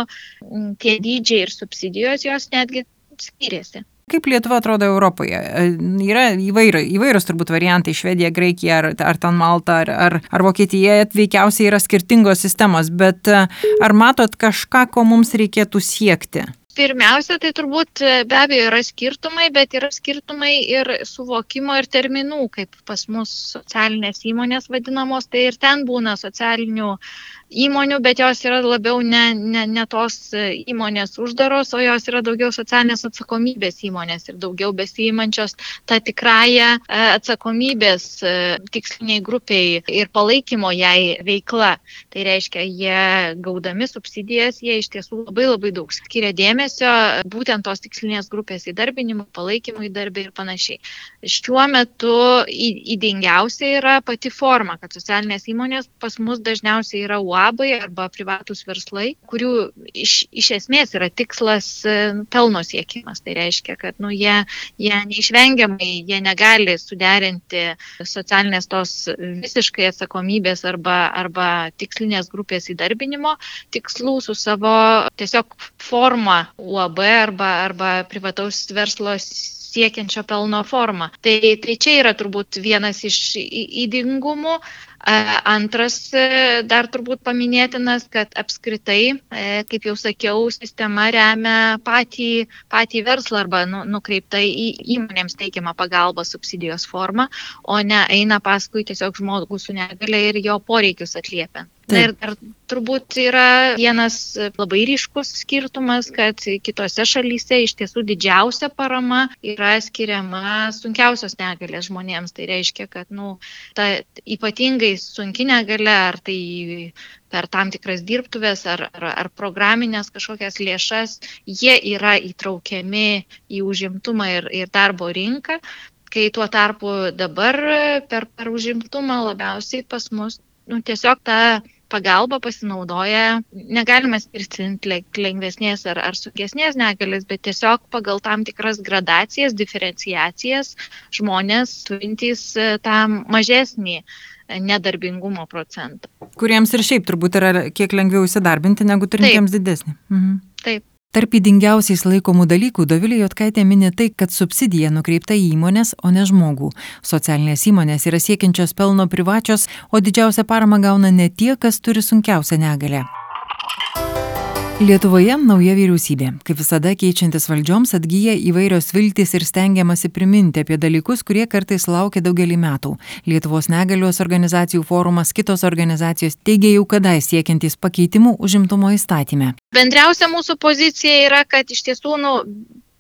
tie 0.84 1.00
dydžiai 1.00 1.46
ir 1.46 1.56
subsidijos 1.56 2.28
jos 2.28 2.52
netgi 2.52 2.86
skiriasi. 3.22 3.86
Kaip 4.06 4.28
Lietuva 4.30 4.60
atrodo 4.62 4.86
Europoje? 4.86 5.34
E, 5.34 5.62
yra 6.06 6.28
įvairių, 6.38 6.84
įvairius 6.94 7.26
turbūt 7.26 7.50
variantai- 7.50 7.96
Švedija, 7.98 8.30
Graikija 8.30 8.76
ar, 8.78 8.88
ar 9.02 9.18
ten 9.18 9.34
Malta 9.40 9.80
ar, 9.82 9.90
ar, 9.90 10.16
ar 10.30 10.44
Vokietija, 10.46 11.00
veikiausiai 11.10 11.72
yra 11.72 11.80
skirtingos 11.82 12.44
sistemos, 12.46 12.92
bet 12.94 13.26
e, 13.26 13.48
ar 13.82 13.96
matot 13.98 14.38
kažką, 14.38 14.86
ko 14.94 15.08
mums 15.10 15.34
reikėtų 15.34 15.82
siekti? 15.82 16.46
Pirmiausia, 16.76 17.38
tai 17.40 17.50
turbūt 17.56 18.02
e, 18.04 18.14
be 18.30 18.36
abejo 18.36 18.68
yra 18.68 18.82
skirtumai, 18.84 19.48
bet 19.56 19.74
yra 19.80 19.88
skirtumai 19.96 20.54
ir 20.60 20.90
suvokimo 21.08 21.74
ir 21.80 21.88
terminų, 21.88 22.44
kaip 22.58 22.76
pas 22.86 23.08
mus 23.10 23.32
socialinės 23.56 24.22
įmonės 24.28 24.68
vadinamos, 24.70 25.26
tai 25.32 25.48
ir 25.50 25.58
ten 25.58 25.86
būna 25.88 26.18
socialinių 26.20 26.98
įmonių, 27.54 28.00
bet 28.02 28.20
jos 28.20 28.42
yra 28.46 28.60
labiau 28.66 29.02
ne, 29.06 29.34
ne, 29.38 29.66
ne 29.70 29.86
tos 29.90 30.34
įmonės 30.36 31.16
uždaros, 31.22 31.74
o 31.78 31.82
jos 31.82 32.08
yra 32.10 32.22
daugiau 32.26 32.52
socialinės 32.54 33.06
atsakomybės 33.06 33.84
įmonės 33.86 34.30
ir 34.30 34.40
daugiau 34.42 34.74
besijimančios 34.76 35.56
tą 35.86 36.00
tikrąją 36.02 36.70
e, 36.76 37.02
atsakomybės 37.16 38.08
e, 38.26 38.34
tiksliniai 38.74 39.22
grupiai 39.26 39.84
ir 39.86 40.10
palaikymo 40.14 40.72
jai 40.76 41.22
veikla. 41.26 41.76
Tai 42.14 42.26
reiškia, 42.26 42.66
jie 42.66 43.36
gaudami 43.46 43.88
subsidijas, 43.90 44.62
jie 44.66 44.80
iš 44.82 44.90
tiesų 44.96 45.26
labai 45.28 45.48
labai 45.52 45.74
daug 45.76 45.94
skiria 45.94 46.34
dėmesio 46.36 46.92
būtent 47.30 47.66
tos 47.68 47.84
tikslinės 47.86 48.30
grupės 48.32 48.66
įdarbinimui, 48.72 49.28
palaikymui 49.36 49.92
darbį 49.94 50.28
ir 50.28 50.34
panašiai. 50.36 50.82
Šiuo 51.22 51.68
metu 51.70 52.18
įdingiausia 52.50 53.72
yra 53.80 53.96
pati 54.06 54.34
forma, 54.34 54.80
kad 54.82 54.94
socialinės 54.96 55.48
įmonės 55.52 55.90
pas 56.02 56.18
mus 56.20 56.42
dažniausiai 56.42 57.06
yra 57.06 57.22
UAB 57.22 57.35
uabai 57.36 57.72
arba 57.78 58.08
privatus 58.14 58.64
verslai, 58.68 59.14
kurių 59.30 59.52
iš, 59.94 60.14
iš 60.32 60.52
esmės 60.60 60.96
yra 60.98 61.10
tikslas 61.12 61.68
e, 61.88 61.96
pelno 62.32 62.64
siekimas. 62.66 63.22
Tai 63.26 63.36
reiškia, 63.38 63.76
kad 63.82 64.00
nu, 64.04 64.12
jie, 64.14 64.38
jie 64.82 64.96
neišvengiamai, 65.12 65.92
jie 66.08 66.22
negali 66.24 66.78
suderinti 66.82 67.66
socialinės 68.02 68.70
tos 68.72 68.96
visiškai 69.20 69.90
atsakomybės 69.92 70.66
arba, 70.70 71.06
arba 71.24 71.50
tikslinės 71.82 72.32
grupės 72.32 72.70
įdarbinimo 72.74 73.36
tikslų 73.76 74.18
su 74.24 74.36
savo 74.38 74.76
tiesiog 75.20 75.58
forma 75.82 76.46
UAB 76.62 77.02
arba, 77.06 77.52
arba 77.66 77.92
privataus 78.10 78.66
verslo 78.76 79.18
siekiančio 79.76 80.24
pelno 80.28 80.64
formą. 80.68 81.12
Tai, 81.24 81.38
tai 81.64 81.78
čia 81.82 82.00
yra 82.02 82.16
turbūt 82.18 82.60
vienas 82.64 83.04
iš 83.08 83.20
įdingumų. 83.86 84.60
Antras 85.06 85.96
e, 86.18 86.22
dar 86.66 86.88
turbūt 86.90 87.20
paminėtinas, 87.28 88.08
kad 88.10 88.32
apskritai, 88.42 89.14
e, 89.14 89.44
kaip 89.70 89.86
jau 89.86 89.94
sakiau, 90.02 90.48
sistema 90.56 91.12
remia 91.14 91.78
patį, 91.86 92.48
patį 92.74 93.04
verslą 93.06 93.44
arba 93.44 93.62
nu, 93.70 93.84
nukreipta 93.86 94.42
į 94.42 94.66
įmonėms 94.98 95.38
teikiamą 95.38 95.76
pagalbą 95.78 96.26
subsidijos 96.26 96.88
formą, 96.90 97.28
o 97.70 97.78
ne 97.86 98.02
eina 98.18 98.42
paskui 98.42 98.88
tiesiog 98.90 99.22
žmogus 99.22 99.70
su 99.70 99.78
negale 99.78 100.26
ir 100.32 100.42
jo 100.42 100.58
poreikius 100.72 101.14
atliepia. 101.22 101.68
Na 101.86 102.02
ir 102.02 102.14
dar 102.18 102.32
turbūt 102.66 103.14
yra 103.22 103.76
vienas 103.78 104.16
labai 104.58 104.82
ryškus 104.90 105.30
skirtumas, 105.44 106.08
kad 106.14 106.40
kitose 106.66 107.06
šalyse 107.06 107.60
iš 107.62 107.76
tiesų 107.78 108.02
didžiausia 108.10 108.72
parama 108.74 109.28
yra 109.46 109.76
skiriama 109.86 110.72
sunkiausios 110.74 111.38
negalės 111.38 111.92
žmonėms. 111.92 112.34
Tai 112.34 112.48
reiškia, 112.50 112.88
kad 112.90 113.12
nu, 113.14 113.36
ta 113.78 113.86
ypatingai 114.26 114.96
sunki 115.02 115.46
negalė, 115.46 115.94
ar 116.08 116.18
tai 116.26 116.40
per 117.30 117.50
tam 117.54 117.70
tikras 117.76 118.02
dirbtuvės 118.08 118.66
ar, 118.72 118.88
ar, 118.90 119.06
ar 119.12 119.30
programinės 119.30 120.10
kažkokias 120.16 120.58
lėšas, 120.64 121.20
jie 121.46 121.76
yra 121.94 122.16
įtraukiami 122.32 123.10
į 123.46 123.62
užimtumą 123.62 124.32
ir, 124.40 124.50
ir 124.64 124.74
darbo 124.74 125.12
rinką, 125.14 125.60
kai 126.10 126.32
tuo 126.34 126.50
tarpu 126.50 126.98
dabar 127.14 127.62
per, 128.10 128.26
per 128.26 128.50
užimtumą 128.50 129.22
labiausiai 129.30 129.86
pas 129.86 130.10
mus 130.16 130.42
nu, 130.66 130.82
tiesiog 130.82 131.22
ta 131.24 131.40
pagalba 131.92 132.40
pasinaudoja, 132.44 133.42
negalime 133.54 134.20
skirtinti 134.22 135.02
lengvesnės 135.22 135.86
ar, 135.92 136.02
ar 136.02 136.18
sunkesnės 136.18 136.78
negalės, 136.80 137.28
bet 137.30 137.44
tiesiog 137.48 137.86
pagal 137.94 138.22
tam 138.26 138.46
tikras 138.48 138.82
gradacijas, 138.86 139.56
diferenciacijas 139.58 140.76
žmonės 141.16 141.78
turintys 141.90 142.48
e, 142.58 142.76
tą 142.86 143.06
mažesnį 143.10 144.00
e, 144.00 144.04
nedarbingumo 144.60 145.46
procentą. 145.52 146.10
Kuriems 146.40 146.74
ir 146.76 146.86
šiaip 146.86 147.08
turbūt 147.08 147.40
yra 147.40 147.54
kiek 147.76 147.94
lengviau 147.96 148.26
įsidarbinti 148.28 148.88
negu 148.88 149.10
turintiems 149.10 149.54
Taip. 149.54 149.62
didesnį. 149.62 149.98
Mhm. 150.10 150.36
Taip. 150.66 150.86
Tarp 151.16 151.32
įdingiausiais 151.40 152.02
laikomų 152.04 152.44
dalykų 152.52 152.84
Dovilė 152.92 153.22
Jotkaitė 153.22 153.64
mini 153.64 153.88
tai, 153.96 154.10
kad 154.12 154.36
subsidija 154.36 154.90
nukreipta 154.92 155.32
į 155.32 155.46
įmonės, 155.54 155.94
o 156.04 156.12
ne 156.12 156.28
žmogų. 156.28 156.74
Socialinės 157.08 157.64
įmonės 157.72 158.10
yra 158.12 158.20
siekiančios 158.20 158.76
pelno 158.76 159.08
privačios, 159.08 159.70
o 159.96 160.04
didžiausią 160.04 160.44
paramą 160.44 160.84
gauna 160.84 161.16
ne 161.16 161.30
tie, 161.32 161.54
kas 161.56 161.80
turi 161.80 162.04
sunkiausią 162.04 162.60
negalę. 162.60 163.06
Lietuvoje 164.76 165.38
nauja 165.40 165.72
vyriausybė. 165.72 166.34
Kaip 166.44 166.58
visada 166.60 166.92
keičiantis 167.00 167.46
valdžioms 167.48 167.94
atgyja 167.96 168.34
įvairios 168.50 168.90
viltys 168.92 169.32
ir 169.38 169.46
stengiamasi 169.48 170.10
priminti 170.12 170.66
apie 170.66 170.76
dalykus, 170.76 171.22
kurie 171.24 171.46
kartais 171.48 171.86
laukia 171.88 172.20
daugelį 172.26 172.58
metų. 172.60 172.92
Lietuvos 173.24 173.70
negalios 173.72 174.20
organizacijų 174.20 174.84
forumas, 174.84 175.32
kitos 175.32 175.64
organizacijos 175.64 176.36
teigia 176.44 176.74
jau 176.74 176.84
kadai 176.92 177.22
siekiantys 177.24 177.80
pakeitimų 177.80 178.36
užimtumo 178.44 178.92
įstatymę. 178.98 179.54
Bendriausia 179.80 180.28
mūsų 180.28 180.58
pozicija 180.60 181.24
yra, 181.30 181.46
kad 181.48 181.72
iš 181.72 181.86
tiesų 181.88 182.20
nu, 182.20 182.34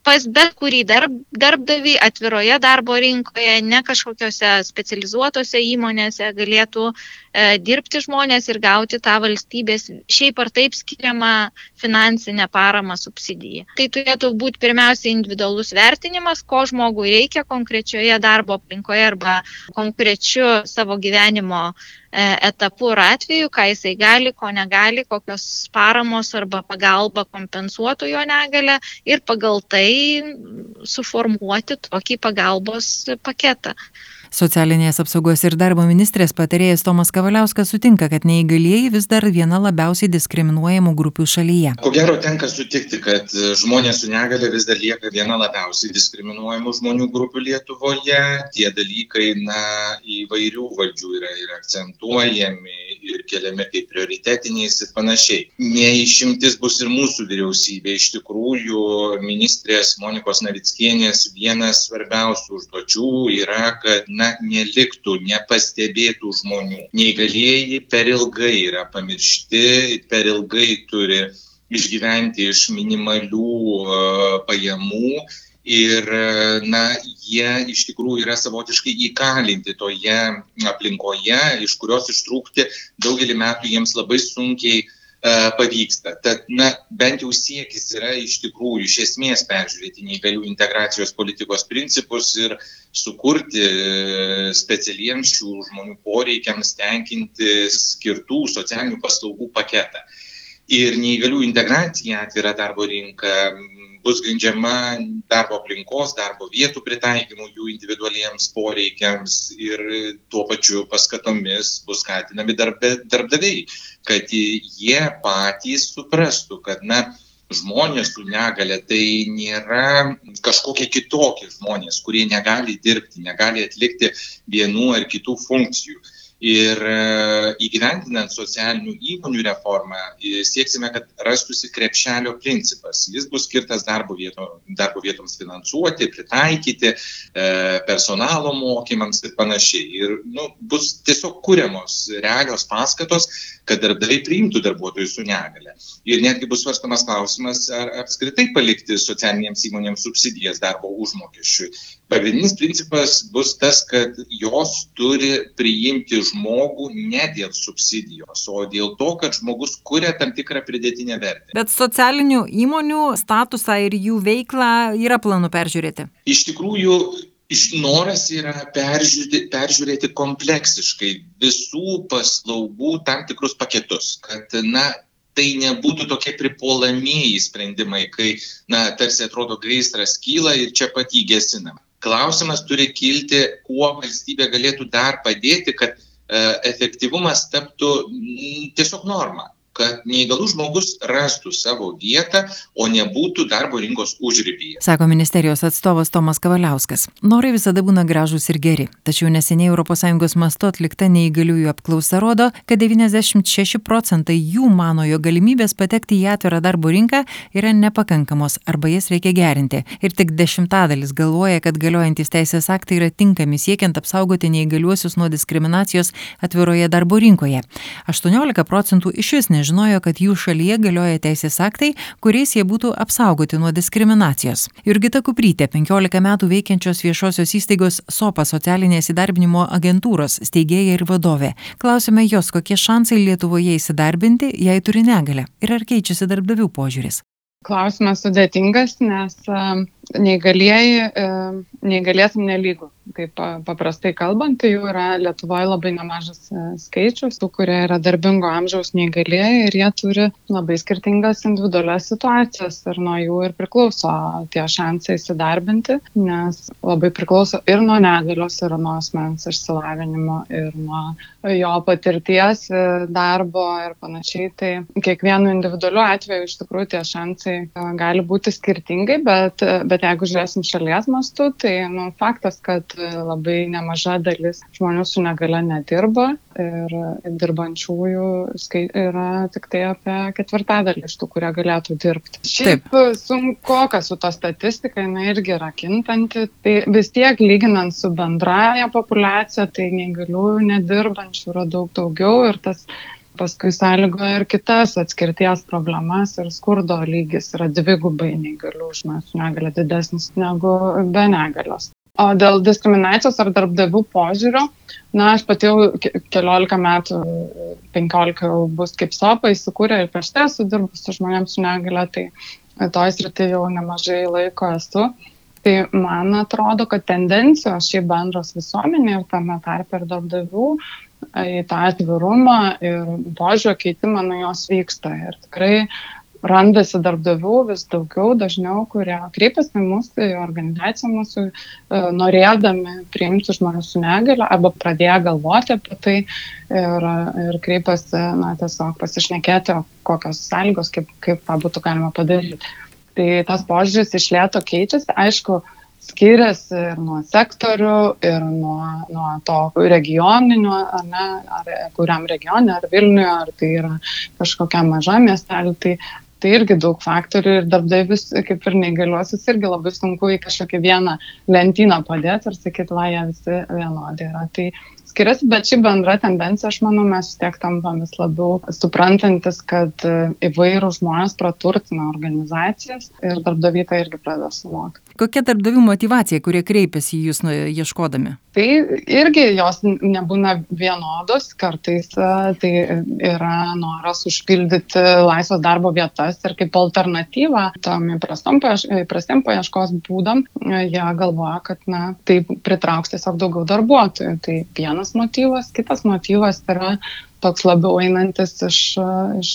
pas 0.05 0.25
bet 0.29 0.53
kurį 0.59 0.83
darb, 0.87 1.13
darbdavį 1.33 1.95
atviroje 2.05 2.59
darbo 2.61 2.97
rinkoje, 3.01 3.55
ne 3.65 3.81
kažkokiose 3.85 4.51
specializuotose 4.67 5.61
įmonėse 5.73 6.29
galėtų 6.37 6.91
e, 6.91 7.57
dirbti 7.65 8.03
žmonės 8.05 8.49
ir 8.53 8.59
gauti 8.61 9.01
tą 9.01 9.17
valstybės 9.23 9.89
šiaip 10.17 10.43
ar 10.43 10.51
taip 10.53 10.77
skiriamą 10.77 11.33
finansinę 11.81 12.47
paramą 12.53 12.99
subsidiją. 13.01 13.65
Tai 13.79 13.89
turėtų 13.97 14.31
būti 14.37 14.61
pirmiausia 14.67 15.09
individualus 15.11 15.73
vertinimas, 15.75 16.45
ko 16.45 16.63
žmogui 16.69 17.09
reikia 17.15 17.43
konkrečioje 17.43 18.21
darbo 18.21 18.59
aplinkoje 18.59 19.09
arba 19.09 19.39
konkrečiu 19.73 20.61
savo 20.69 20.99
gyvenimo 21.01 21.71
etapu 22.15 22.91
ir 22.93 23.01
atveju, 23.04 23.49
ką 23.51 23.65
jisai 23.71 23.95
gali, 23.99 24.32
ko 24.34 24.51
negali, 24.56 25.04
kokios 25.04 25.45
paramos 25.75 26.32
arba 26.39 26.62
pagalba 26.63 27.25
kompensuotų 27.28 28.10
jo 28.13 28.21
negalę 28.30 28.78
ir 29.06 29.23
pagal 29.32 29.62
tai 29.75 29.88
suformuoti 30.95 31.78
tokį 31.89 32.19
pagalbos 32.28 32.91
paketą. 33.23 33.75
Socialinės 34.36 34.98
apsaugos 35.00 35.45
ir 35.48 35.54
darbo 35.56 35.86
ministrės 35.88 36.34
patarėjas 36.36 36.82
Tomas 36.84 37.08
Kavaliauskas 37.15 37.69
sutinka, 37.71 38.10
kad 38.12 38.26
neįgalieji 38.28 38.89
vis 38.91 39.06
dar 39.08 39.24
viena 39.32 39.62
labiausiai 39.63 40.10
diskriminuojamų 40.12 40.91
grupių 41.00 41.24
šalyje. 41.24 41.71
Ko 41.80 41.91
gero 41.95 42.17
tenka 42.19 42.50
sutikti, 42.52 43.00
kad 43.00 43.32
žmonės 43.32 44.02
su 44.04 44.10
negale 44.12 44.50
vis 44.52 44.67
dar 44.67 44.82
lieka 44.82 45.08
viena 45.13 45.38
labiausiai 45.39 45.93
diskriminuojamų 45.95 46.74
žmonių 46.82 47.08
grupių 47.13 47.45
Lietuvoje. 47.45 48.19
Tie 48.58 48.67
dalykai, 48.76 49.30
na, 49.48 49.62
įvairių 50.04 50.67
valdžių 50.82 51.13
yra 51.21 51.32
ir 51.39 51.56
akcentuojami, 51.62 52.76
ir 53.08 53.24
keliami 53.32 53.69
kaip 53.71 53.88
prioritetiniais 53.93 54.82
ir 54.84 54.91
panašiai. 54.98 55.48
Neišimtis 55.63 56.60
bus 56.60 56.82
ir 56.84 56.91
mūsų 56.91 57.30
vyriausybė. 57.32 57.95
Iš 57.95 58.10
tikrųjų, 58.17 58.84
ministrės 59.24 59.95
Monikos 60.04 60.43
Navickienės 60.43 61.30
vienas 61.39 61.86
svarbiausių 61.88 62.60
užduočių 62.60 63.10
yra, 63.39 63.78
kad, 63.80 64.12
na, 64.12 64.24
na, 64.25 64.33
neliktų 64.41 65.19
nepastebėtų 65.25 66.33
žmonių. 66.41 66.85
Neįgalieji 66.97 67.81
per 67.91 68.09
ilgai 68.09 68.53
yra 68.65 68.85
pamiršti, 68.91 70.01
per 70.09 70.29
ilgai 70.31 70.85
turi 70.89 71.25
išgyventi 71.75 72.49
iš 72.51 72.69
minimalių 72.73 73.51
uh, 73.81 74.35
pajamų 74.47 75.21
ir, 75.65 76.09
na, 76.69 76.83
jie 77.25 77.49
iš 77.73 77.88
tikrųjų 77.89 78.21
yra 78.21 78.35
savotiškai 78.38 78.93
įkalinti 79.09 79.73
toje 79.79 80.19
aplinkoje, 80.69 81.39
iš 81.65 81.73
kurios 81.81 82.11
ištrūkti 82.13 82.67
daugelį 83.01 83.39
metų 83.41 83.73
jiems 83.73 83.95
labai 83.97 84.21
sunkiai 84.21 84.85
E, 84.85 84.94
pavyksta. 85.57 86.15
Tad, 86.21 86.43
na, 86.49 86.69
bent 86.89 87.23
jau 87.23 87.31
siekis 87.33 87.88
yra 87.97 88.11
iš 88.19 88.38
tikrųjų 88.43 88.83
iš 88.85 88.97
esmės 89.05 89.45
peržiūrėti 89.49 90.05
neįgalių 90.05 90.43
integracijos 90.45 91.15
politikos 91.17 91.65
principus 91.69 92.33
ir 92.38 92.57
sukurti 92.93 93.63
e, 93.63 94.51
specialiems 94.53 95.33
šių 95.38 95.55
žmonių 95.69 95.97
poreikiams 96.05 96.75
tenkinti 96.77 97.65
skirtų 97.73 98.43
socialinių 98.53 99.01
paslaugų 99.01 99.49
paketą. 99.55 100.03
Ir 100.75 100.97
neįgalių 101.01 101.43
integracija 101.45 102.21
atvira 102.25 102.53
darbo 102.57 102.85
rinka 102.89 103.33
bus 104.05 104.21
grindžiama 104.21 104.75
darbo 105.31 105.57
aplinkos, 105.59 106.13
darbo 106.17 106.47
vietų 106.53 106.83
pritaikymu 106.85 107.49
jų 107.49 107.69
individualiems 107.73 108.51
poreikiams 108.53 109.37
ir 109.57 109.81
tuo 110.29 110.45
pačiu 110.49 110.85
paskatomis 110.91 111.79
bus 111.87 112.03
skatinami 112.05 112.55
darbe, 112.57 112.95
darbdaviai, 113.09 113.65
kad 114.05 114.29
jie 114.31 115.01
patys 115.25 115.89
suprastų, 115.95 116.61
kad, 116.67 116.85
na, 116.85 117.07
žmonės 117.53 118.13
su 118.15 118.23
negale 118.25 118.79
tai 118.89 119.25
nėra 119.29 120.15
kažkokie 120.45 120.87
kitokie 120.89 121.49
žmonės, 121.53 122.01
kurie 122.05 122.25
negali 122.29 122.79
dirbti, 122.81 123.21
negali 123.25 123.65
atlikti 123.65 124.09
vienų 124.49 124.87
ar 124.97 125.05
kitų 125.11 125.37
funkcijų 125.43 125.99
Ir 126.43 126.82
e, 126.84 126.95
įgyvendinant 127.63 128.34
socialinių 128.34 128.98
įmonių 129.13 129.43
reformą 129.48 130.02
sieksime, 130.43 130.89
kad 130.91 131.08
rastųsi 131.24 131.69
krepšelio 131.71 132.34
principas. 132.43 133.06
Jis 133.08 133.30
bus 133.32 133.45
skirtas 133.48 133.86
darbo, 133.88 134.17
vieto, 134.19 134.60
darbo 134.76 135.00
vietoms 135.06 135.38
finansuoti, 135.39 136.10
pritaikyti, 136.12 136.91
e, 136.91 137.48
personalo 137.88 138.52
mokymams 138.58 139.24
ir 139.24 139.36
panašiai. 139.39 139.88
Ir 140.02 140.17
nu, 140.28 140.50
bus 140.60 140.98
tiesiog 141.08 141.39
kūriamos 141.45 142.02
realios 142.19 142.67
paskatos, 142.67 143.30
kad 143.65 143.80
darbdaviai 143.82 144.26
priimtų 144.28 144.60
darbuotojus 144.65 145.15
su 145.15 145.24
negale. 145.24 145.78
Ir 146.04 146.19
netgi 146.21 146.52
bus 146.52 146.67
svarstamas 146.67 147.08
klausimas, 147.08 147.69
ar 147.71 147.95
apskritai 148.04 148.52
palikti 148.54 149.00
socialinėms 149.00 149.63
įmonėms 149.71 150.04
subsidijas 150.04 150.60
darbo 150.60 150.91
užmokesčiui 151.00 151.71
pagrindinis 152.08 152.54
principas 152.58 153.24
bus 153.34 153.56
tas, 153.58 153.82
kad 153.89 154.17
jos 154.30 154.74
turi 154.98 155.32
priimti 155.58 156.21
žmogų 156.29 156.89
ne 156.95 157.27
dėl 157.35 157.53
subsidijos, 157.55 158.45
o 158.51 158.65
dėl 158.69 158.95
to, 158.99 159.11
kad 159.21 159.38
žmogus 159.38 159.77
kuria 159.88 160.13
tam 160.19 160.33
tikrą 160.38 160.63
pridėtinę 160.67 161.19
vertę. 161.21 161.53
Bet 161.57 161.71
socialinių 161.73 162.45
įmonių 162.65 163.05
statusą 163.21 163.77
ir 163.88 163.95
jų 163.97 164.19
veiklą 164.25 164.71
yra 164.99 165.19
planų 165.21 165.51
peržiūrėti. 165.53 166.09
Iš 166.29 166.43
tikrųjų, 166.51 166.99
noras 167.81 168.27
yra 168.33 168.55
peržiūrėti, 168.75 169.45
peržiūrėti 169.53 170.11
kompleksiškai 170.17 171.11
visų 171.43 172.03
paslaugų 172.11 172.99
tam 173.07 173.25
tikrus 173.29 173.57
paketus, 173.59 174.15
kad, 174.25 174.53
na, 174.65 174.89
tai 175.35 175.49
nebūtų 175.59 176.07
tokie 176.07 176.31
pripuolamieji 176.39 177.41
sprendimai, 177.43 178.05
kai, 178.13 178.38
na, 178.71 178.88
tarsi 178.99 179.25
atrodo 179.27 179.59
gaisras 179.59 180.15
kyla 180.23 180.55
ir 180.55 180.71
čia 180.71 180.88
pat 180.95 181.11
jį 181.11 181.25
gesinama 181.35 181.81
klausimas 182.05 182.63
turi 182.69 182.91
kilti, 182.93 183.41
kuo 183.65 183.89
valstybė 183.99 184.49
galėtų 184.53 184.89
dar 184.93 185.21
padėti, 185.25 185.73
kad 185.77 185.97
efektyvumas 186.65 187.45
taptų 187.53 187.91
tiesiog 188.77 189.05
norma 189.09 189.49
kad 189.75 190.05
neįgalus 190.07 190.53
žmogus 190.55 190.95
rastų 191.03 191.51
savo 191.55 191.91
vietą, 191.99 192.45
o 192.75 192.88
nebūtų 192.91 193.47
darbo 193.51 193.79
rinkos 193.83 194.15
užrybyje. 194.23 194.79
Sako 194.85 195.07
ministerijos 195.11 195.63
atstovas 195.67 196.09
Tomas 196.09 196.39
Kavaliauskas. 196.39 197.07
Norai 197.21 197.51
visada 197.55 197.83
būna 197.83 198.05
gražus 198.07 198.47
ir 198.49 198.59
geri, 198.63 198.88
tačiau 199.03 199.29
neseniai 199.33 199.73
ES 199.75 200.35
mastu 200.39 200.69
atlikta 200.69 201.09
neįgaliųjų 201.11 201.69
apklausa 201.71 202.21
rodo, 202.23 202.49
kad 202.65 202.79
96 202.79 203.81
procentai 203.83 204.38
jų 204.39 204.69
mano, 204.71 205.03
jo 205.05 205.19
galimybės 205.19 205.75
patekti 205.75 206.21
į 206.23 206.31
atvirą 206.35 206.61
darbo 206.63 206.89
rinką 206.93 207.25
yra 207.53 207.73
nepakankamos 207.75 208.59
arba 208.65 208.89
jas 208.93 209.11
reikia 209.11 209.35
gerinti. 209.35 209.83
Ir 210.01 210.15
tik 210.15 210.31
dešimtadalis 210.39 211.11
galvoja, 211.17 211.59
kad 211.59 211.77
galiojantis 211.81 212.31
teisės 212.31 212.69
aktai 212.71 213.01
yra 213.01 213.11
tinkami 213.11 213.59
siekiant 213.59 213.97
apsaugoti 213.99 214.49
neįgaliuosius 214.53 215.17
nuo 215.19 215.29
diskriminacijos 215.29 216.13
atviroje 216.41 216.88
darbo 216.91 217.19
rinkoje. 217.19 217.63
18 218.11 218.63
procentų 218.67 219.11
iš 219.19 219.33
vis 219.35 219.51
nežino 219.51 219.64
nežinojo, 219.65 220.01
kad 220.01 220.19
jų 220.21 220.36
šalyje 220.36 220.78
galioja 220.80 221.19
teisės 221.19 221.60
aktai, 221.60 221.95
kuriais 222.21 222.56
jie 222.56 222.63
būtų 222.63 222.93
apsaugoti 222.93 223.58
nuo 223.58 223.71
diskriminacijos. 223.71 224.69
Jurgita 224.86 225.21
Kuprytė, 225.25 225.67
15 225.67 226.21
metų 226.21 226.49
veikiančios 226.49 227.04
viešosios 227.04 227.56
įstaigos 227.58 228.01
SOPA 228.10 228.45
socialinės 228.45 229.10
įdarbinimo 229.10 229.65
agentūros 229.69 230.39
steigėja 230.43 230.95
ir 230.95 231.06
vadovė. 231.06 231.56
Klausime 231.80 232.25
jos, 232.25 232.51
kokie 232.51 232.78
šansai 232.78 233.17
Lietuvoje 233.25 233.75
įsidarbinti, 233.75 234.51
jei 234.54 234.82
turi 234.82 235.04
negalę 235.04 235.47
ir 235.62 235.73
ar 235.73 235.86
keičiasi 235.86 236.28
darbdavių 236.30 236.69
požiūris. 236.69 237.23
Klausimas 237.65 238.21
sudėtingas, 238.21 238.99
nes 239.01 239.39
neįgalieji, 240.13 241.10
neįgalėtum 241.82 242.45
nelygų 242.45 242.91
kaip 243.13 243.37
paprastai 243.65 244.13
kalbant, 244.17 244.57
tai 244.61 244.71
jų 244.73 244.87
yra 244.89 245.05
Lietuvoje 245.21 245.67
labai 245.69 245.91
nemažas 245.95 246.49
e, 246.49 246.63
skaičius, 246.81 247.37
tų, 247.41 247.49
kurie 247.53 247.77
yra 247.85 247.99
darbingo 248.01 248.49
amžiaus 248.49 248.93
neįgalėjai 248.97 249.67
ir 249.67 249.77
jie 249.77 249.89
turi 249.99 250.25
labai 250.51 250.77
skirtingas 250.81 251.45
individualias 251.45 252.09
situacijas 252.11 252.81
ir 252.89 252.99
nuo 253.03 253.17
jų 253.21 253.39
ir 253.47 253.55
priklauso 253.57 254.11
tie 254.53 254.65
šansai 254.71 255.19
įsidarbinti, 255.19 255.99
nes 256.17 256.61
labai 256.81 257.11
priklauso 257.15 257.61
ir 257.69 257.83
nuo 257.85 257.99
negalios, 258.01 258.57
ir 258.65 258.75
nuo 258.79 258.97
asmens 258.99 259.45
išsilavinimo, 259.51 260.41
ir 260.49 260.71
nuo 260.73 261.03
jo 261.53 261.73
patirties 261.85 262.65
e, 262.71 262.83
darbo 263.13 263.67
ir 263.85 263.95
panašiai. 264.01 264.49
Tai 264.55 264.71
kiekvienu 265.05 265.53
individualiu 265.53 266.01
atveju 266.05 266.49
iš 266.49 266.57
tikrųjų 266.63 266.91
tie 266.95 267.03
šansai 267.05 267.57
e, 267.67 267.87
gali 267.99 268.25
būti 268.25 268.53
skirtingai, 268.55 269.21
bet, 269.25 269.65
bet 269.85 270.09
jeigu 270.09 270.31
žiūrėsim 270.31 270.65
šalies 270.65 271.09
mastu, 271.11 271.51
tai 271.61 271.77
nu, 271.91 272.09
faktas, 272.19 272.57
kad 272.65 272.94
labai 272.97 273.65
nemaža 273.71 274.17
dalis 274.23 274.62
žmonių 274.77 275.05
su 275.08 275.23
negale 275.25 275.62
nedirba 275.65 276.31
ir 276.60 276.93
dirbančiųjų 277.25 278.27
yra 279.01 279.29
tik 279.53 279.67
tai 279.71 279.81
apie 279.89 280.17
ketvirtadalį 280.38 281.05
iš 281.10 281.17
tų, 281.19 281.29
kurie 281.34 281.51
galėtų 281.55 281.97
dirbti. 282.01 282.43
Šiaip 282.47 282.88
Taip. 282.91 283.17
sunku, 283.19 283.79
kas 283.91 284.12
su 284.12 284.19
to 284.21 284.31
statistika, 284.36 285.03
jinai 285.03 285.27
irgi 285.34 285.55
yra 285.58 285.71
kintanti. 285.75 286.47
Tai 286.63 286.75
vis 286.95 287.12
tiek 287.15 287.41
lyginant 287.43 287.95
su 287.95 288.12
bendraja 288.15 288.88
populiacija, 288.93 289.67
tai 289.75 289.89
neįgaliųjų 289.95 290.69
nedirbančių 290.71 291.51
yra 291.53 291.67
daug 291.75 291.91
daugiau 291.95 292.45
ir 292.49 292.62
tas 292.63 292.86
paskui 293.39 293.71
sąlygoja 293.75 294.39
ir 294.39 294.45
kitas 294.51 294.95
atskirties 295.01 295.65
problemas 295.71 296.38
ir 296.41 296.51
skurdo 296.55 297.01
lygis 297.10 297.51
yra 297.58 297.67
dvigubai 297.79 298.31
neįgalių 298.39 298.89
žmonių 299.01 299.27
su 299.27 299.41
negale 299.41 299.73
didesnis 299.75 300.31
negu 300.39 300.75
be 301.17 301.27
negalios. 301.36 301.91
O 302.15 302.25
dėl 302.39 302.62
diskriminacijos 302.63 303.39
ar 303.43 303.49
darbdavių 303.56 304.01
požiūrio, 304.15 304.62
na, 305.17 305.34
aš 305.34 305.43
pati 305.47 305.67
jau 305.67 305.89
keliolika 306.32 306.78
metų, 306.80 307.19
penkiolika 307.95 308.47
jau 308.47 308.62
bus 308.71 308.95
kaip 308.99 309.15
sopa 309.15 309.51
įsikūrė 309.51 310.04
ir 310.04 310.12
prieš 310.13 310.32
tai 310.36 310.45
esu 310.47 310.67
dirbus 310.71 311.04
su 311.04 311.15
žmonėms 311.17 311.58
su 311.58 311.63
negale, 311.65 312.06
tai 312.15 312.30
toj 312.95 313.12
srity 313.17 313.49
jau 313.51 313.65
nemažai 313.71 314.23
laiko 314.32 314.71
esu. 314.78 315.10
Tai 315.65 315.75
man 315.97 316.36
atrodo, 316.38 316.86
kad 316.88 317.04
tendencijos 317.10 317.89
šiaip 317.89 318.08
bendros 318.08 318.54
visuomenė 318.56 319.15
ir 319.17 319.23
tame 319.32 319.58
tarpe 319.65 319.99
ir 319.99 320.08
darbdavių 320.12 320.67
į 321.41 321.63
tą 321.67 321.80
atvirumą 321.89 322.60
ir 322.86 322.99
požiūrio 323.39 323.73
keitimą 323.82 324.23
nuo 324.28 324.43
jos 324.43 324.67
vyksta. 324.69 325.15
Ir 325.25 325.39
tikrai 325.47 325.88
randasi 326.49 326.99
darbdavių 327.03 327.55
vis 327.69 327.86
daugiau, 327.91 328.34
dažniau, 328.39 328.86
kurie 328.91 329.17
kreipiasi 329.36 329.81
mūsų 329.81 330.27
į 330.29 330.38
organizaciją, 330.41 331.12
mūsų 331.13 331.45
e, 331.45 331.51
norėdami 332.19 332.95
priimti 333.13 333.55
žmonių 333.58 333.84
su 333.86 334.01
negale 334.03 334.47
arba 334.47 334.71
pradėję 334.75 335.19
galvoti 335.27 335.75
apie 335.77 335.99
tai 336.08 336.17
ir, 336.23 337.08
ir 337.47 337.60
kreipiasi, 337.65 338.17
na, 338.41 338.55
tiesiog 338.60 338.97
pasišnekėti, 339.01 339.79
kokios 340.08 340.41
sąlygos, 340.49 340.91
kaip, 340.93 341.12
kaip 341.25 341.45
tą 341.47 341.60
būtų 341.63 341.86
galima 341.86 342.12
padaryti. 342.15 342.75
Tai 343.15 343.29
tas 343.47 343.63
požiūris 343.67 344.12
iš 344.17 344.31
lėto 344.36 344.60
keičiasi, 344.65 345.13
aišku, 345.15 345.62
skiriasi 346.05 346.75
ir 346.91 346.99
nuo 347.01 347.21
sektorių, 347.25 347.95
ir 348.25 348.43
nuo, 348.45 348.77
nuo 349.10 349.29
to 349.47 349.60
regioninio, 349.79 350.75
ar 350.99 351.08
ne, 351.08 351.25
ar 351.60 351.71
kuriam 351.95 352.27
regione, 352.29 352.75
ar 352.75 352.86
Vilniuje, 352.91 353.31
ar 353.31 353.51
tai 353.58 353.71
yra 353.79 353.93
kažkokiam 354.41 354.91
mažam 354.93 355.25
miestelį. 355.29 355.73
Tai 355.81 355.95
tai 356.45 356.53
irgi 356.60 356.75
daug 356.77 356.99
faktorių 357.01 357.53
ir 357.60 357.69
darbdavius, 357.73 358.27
kaip 358.45 358.67
ir 358.69 358.75
neįgaliuosius, 358.77 359.47
irgi 359.49 359.71
labai 359.71 359.93
sunku 359.95 360.29
į 360.36 360.38
kažkokią 360.43 360.81
vieną 360.84 361.15
lentyną 361.49 362.03
padėti 362.05 362.51
ir 362.51 362.58
sakyti, 362.60 362.93
va, 362.93 363.08
jie 363.10 363.23
visi 363.31 363.62
vienodi 363.71 364.27
yra. 364.27 364.43
Tai 364.53 364.67
skiriasi, 365.15 365.47
bet 365.47 365.69
ši 365.69 365.80
bendra 365.84 366.17
tendencija, 366.19 366.67
aš 366.73 366.82
manau, 366.84 367.06
mes 367.08 367.32
tiek 367.39 367.56
tampam 367.62 368.01
vis 368.04 368.12
labiau 368.19 368.60
suprantantis, 368.75 369.62
kad 369.63 370.04
įvairių 370.43 370.91
žmonės 370.99 371.38
praturtina 371.39 372.10
organizacijas 372.12 373.13
ir 373.23 373.39
darbdaviai 373.45 373.88
tai 373.88 374.04
irgi 374.04 374.19
pradeda 374.19 374.51
suvokti. 374.51 375.06
Kokia 375.15 375.45
darbdavių 375.47 375.80
motivacija, 375.86 376.43
kurie 376.43 376.60
kreipiasi 376.67 377.15
į 377.21 377.30
jūs 377.30 377.39
nu, 377.45 377.54
ieškodami? 377.71 378.36
Tai 378.56 378.65
irgi 379.12 379.45
jos 379.58 379.82
nebūna 379.84 380.54
vienodos, 380.71 381.49
kartais 381.60 382.08
tai 382.15 382.71
yra 383.19 383.56
noras 383.75 384.23
užpildyti 384.28 385.01
laisvas 385.28 385.60
darbo 385.63 385.91
vietas 385.95 386.39
ir 386.47 386.56
kaip 386.60 386.75
alternatyva 386.80 387.65
tom 387.84 388.08
įprastiem 388.15 389.43
paieškos 389.43 389.95
būdam, 390.08 390.45
jie 390.63 391.08
galvoja, 391.19 391.60
kad 391.67 391.84
na, 391.91 392.13
tai 392.28 392.41
pritrauks 392.47 393.12
tiesiog 393.12 393.39
daugiau 393.39 393.67
darbuotojų. 393.67 394.38
Tai 394.45 394.58
vienas 394.78 395.04
motyvas, 395.13 395.69
kitas 395.75 396.01
motyvas 396.07 396.61
yra 396.71 396.95
toks 397.45 397.65
labiau 397.67 397.99
einantis 398.01 398.55
iš, 398.65 398.79
iš 399.41 399.51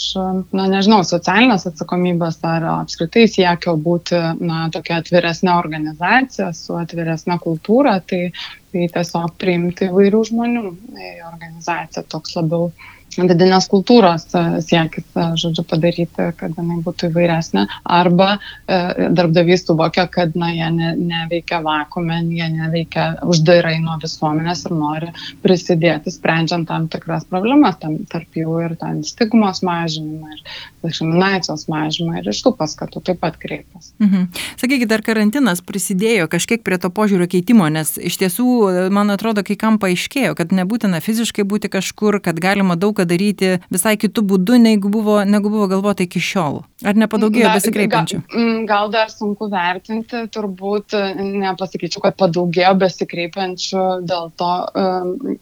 na, 0.54 0.66
nežinau, 0.70 1.00
socialinės 1.06 1.66
atsakomybės 1.70 2.38
ar 2.46 2.66
apskritai 2.76 3.26
siekio 3.30 3.74
būti, 3.80 4.20
na, 4.38 4.68
tokia 4.74 5.00
atviresnė 5.00 5.52
organizacija 5.56 6.52
su 6.54 6.78
atviresnė 6.78 7.40
kultūra, 7.42 7.96
tai, 8.06 8.30
tai 8.70 8.86
tiesiog 8.94 9.34
priimti 9.42 9.90
įvairių 9.90 10.22
žmonių 10.30 10.64
į 11.08 11.12
organizaciją. 11.32 12.06
Toks 12.14 12.36
labiau 12.38 12.70
vidinės 13.18 13.66
kultūros 13.70 14.26
e, 14.34 14.42
siekis, 14.62 15.06
e, 15.16 15.24
žodžiu, 15.40 15.64
padaryti, 15.68 16.28
kad 16.38 16.54
jinai 16.58 16.78
būtų 16.84 17.10
įvairesnė. 17.10 17.66
Arba 17.90 18.36
e, 18.36 19.08
darbdavys 19.16 19.64
suvokia, 19.66 20.06
kad 20.12 20.36
na, 20.38 20.52
jie 20.54 20.68
ne, 20.74 20.92
neveikia 20.98 21.60
vakume, 21.64 22.20
jie 22.30 22.46
neveikia 22.54 23.06
uždarai 23.26 23.78
nuo 23.82 23.96
visuomenės 24.02 24.64
ir 24.68 24.76
nori 24.76 25.10
prisidėti, 25.42 26.12
sprendžiant 26.14 26.68
tam 26.70 26.86
tikras 26.92 27.26
problemas, 27.30 27.78
tam, 27.82 27.98
tarp 28.10 28.38
jų 28.38 28.60
ir 28.66 28.76
ten 28.80 29.02
stigmos 29.06 29.64
mažinimą, 29.66 30.36
ir 30.36 30.44
diskriminacijos 30.86 31.66
mažinimą, 31.70 32.20
ir 32.20 32.30
iš 32.30 32.44
tų 32.46 32.54
paskatų 32.60 33.02
taip 33.10 33.20
pat 33.24 33.38
kreipiasi. 33.40 33.92
Mhm. 34.00 34.28
Sakykite, 34.60 34.94
ar 34.96 35.04
karantinas 35.06 35.64
prisidėjo 35.66 36.30
kažkiek 36.30 36.62
prie 36.66 36.78
to 36.80 36.92
požiūrio 36.94 37.26
keitimo, 37.30 37.66
nes 37.72 37.96
iš 37.98 38.20
tiesų, 38.22 38.46
man 38.94 39.10
atrodo, 39.12 39.42
kai 39.46 39.58
kam 39.60 39.80
paaiškėjo, 39.82 40.36
kad 40.38 40.54
nebūtina 40.54 41.02
fiziškai 41.04 41.44
būti 41.48 41.70
kažkur, 41.72 42.20
kad 42.24 42.38
galima 42.40 42.78
daug 42.78 42.99
ką 43.00 43.08
daryti 43.08 43.56
visai 43.72 43.96
kitų 44.00 44.24
būdų, 44.34 44.60
negu 44.60 44.92
buvo, 44.92 45.20
negu 45.24 45.52
buvo 45.52 45.68
galvota 45.70 46.04
iki 46.04 46.20
šiol? 46.22 46.60
Ar 46.80 46.96
nepadaugėjo 46.96 47.50
besikreipiančių? 47.58 48.18
Gal, 48.30 48.60
gal 48.68 48.92
dar 48.92 49.10
sunku 49.12 49.50
vertinti, 49.52 50.22
turbūt 50.32 50.94
nepasakyčiau, 51.20 52.04
kad 52.06 52.16
padaugėjo 52.20 52.72
besikreipiančių, 52.80 53.82
dėl 54.08 54.30
to, 54.40 54.52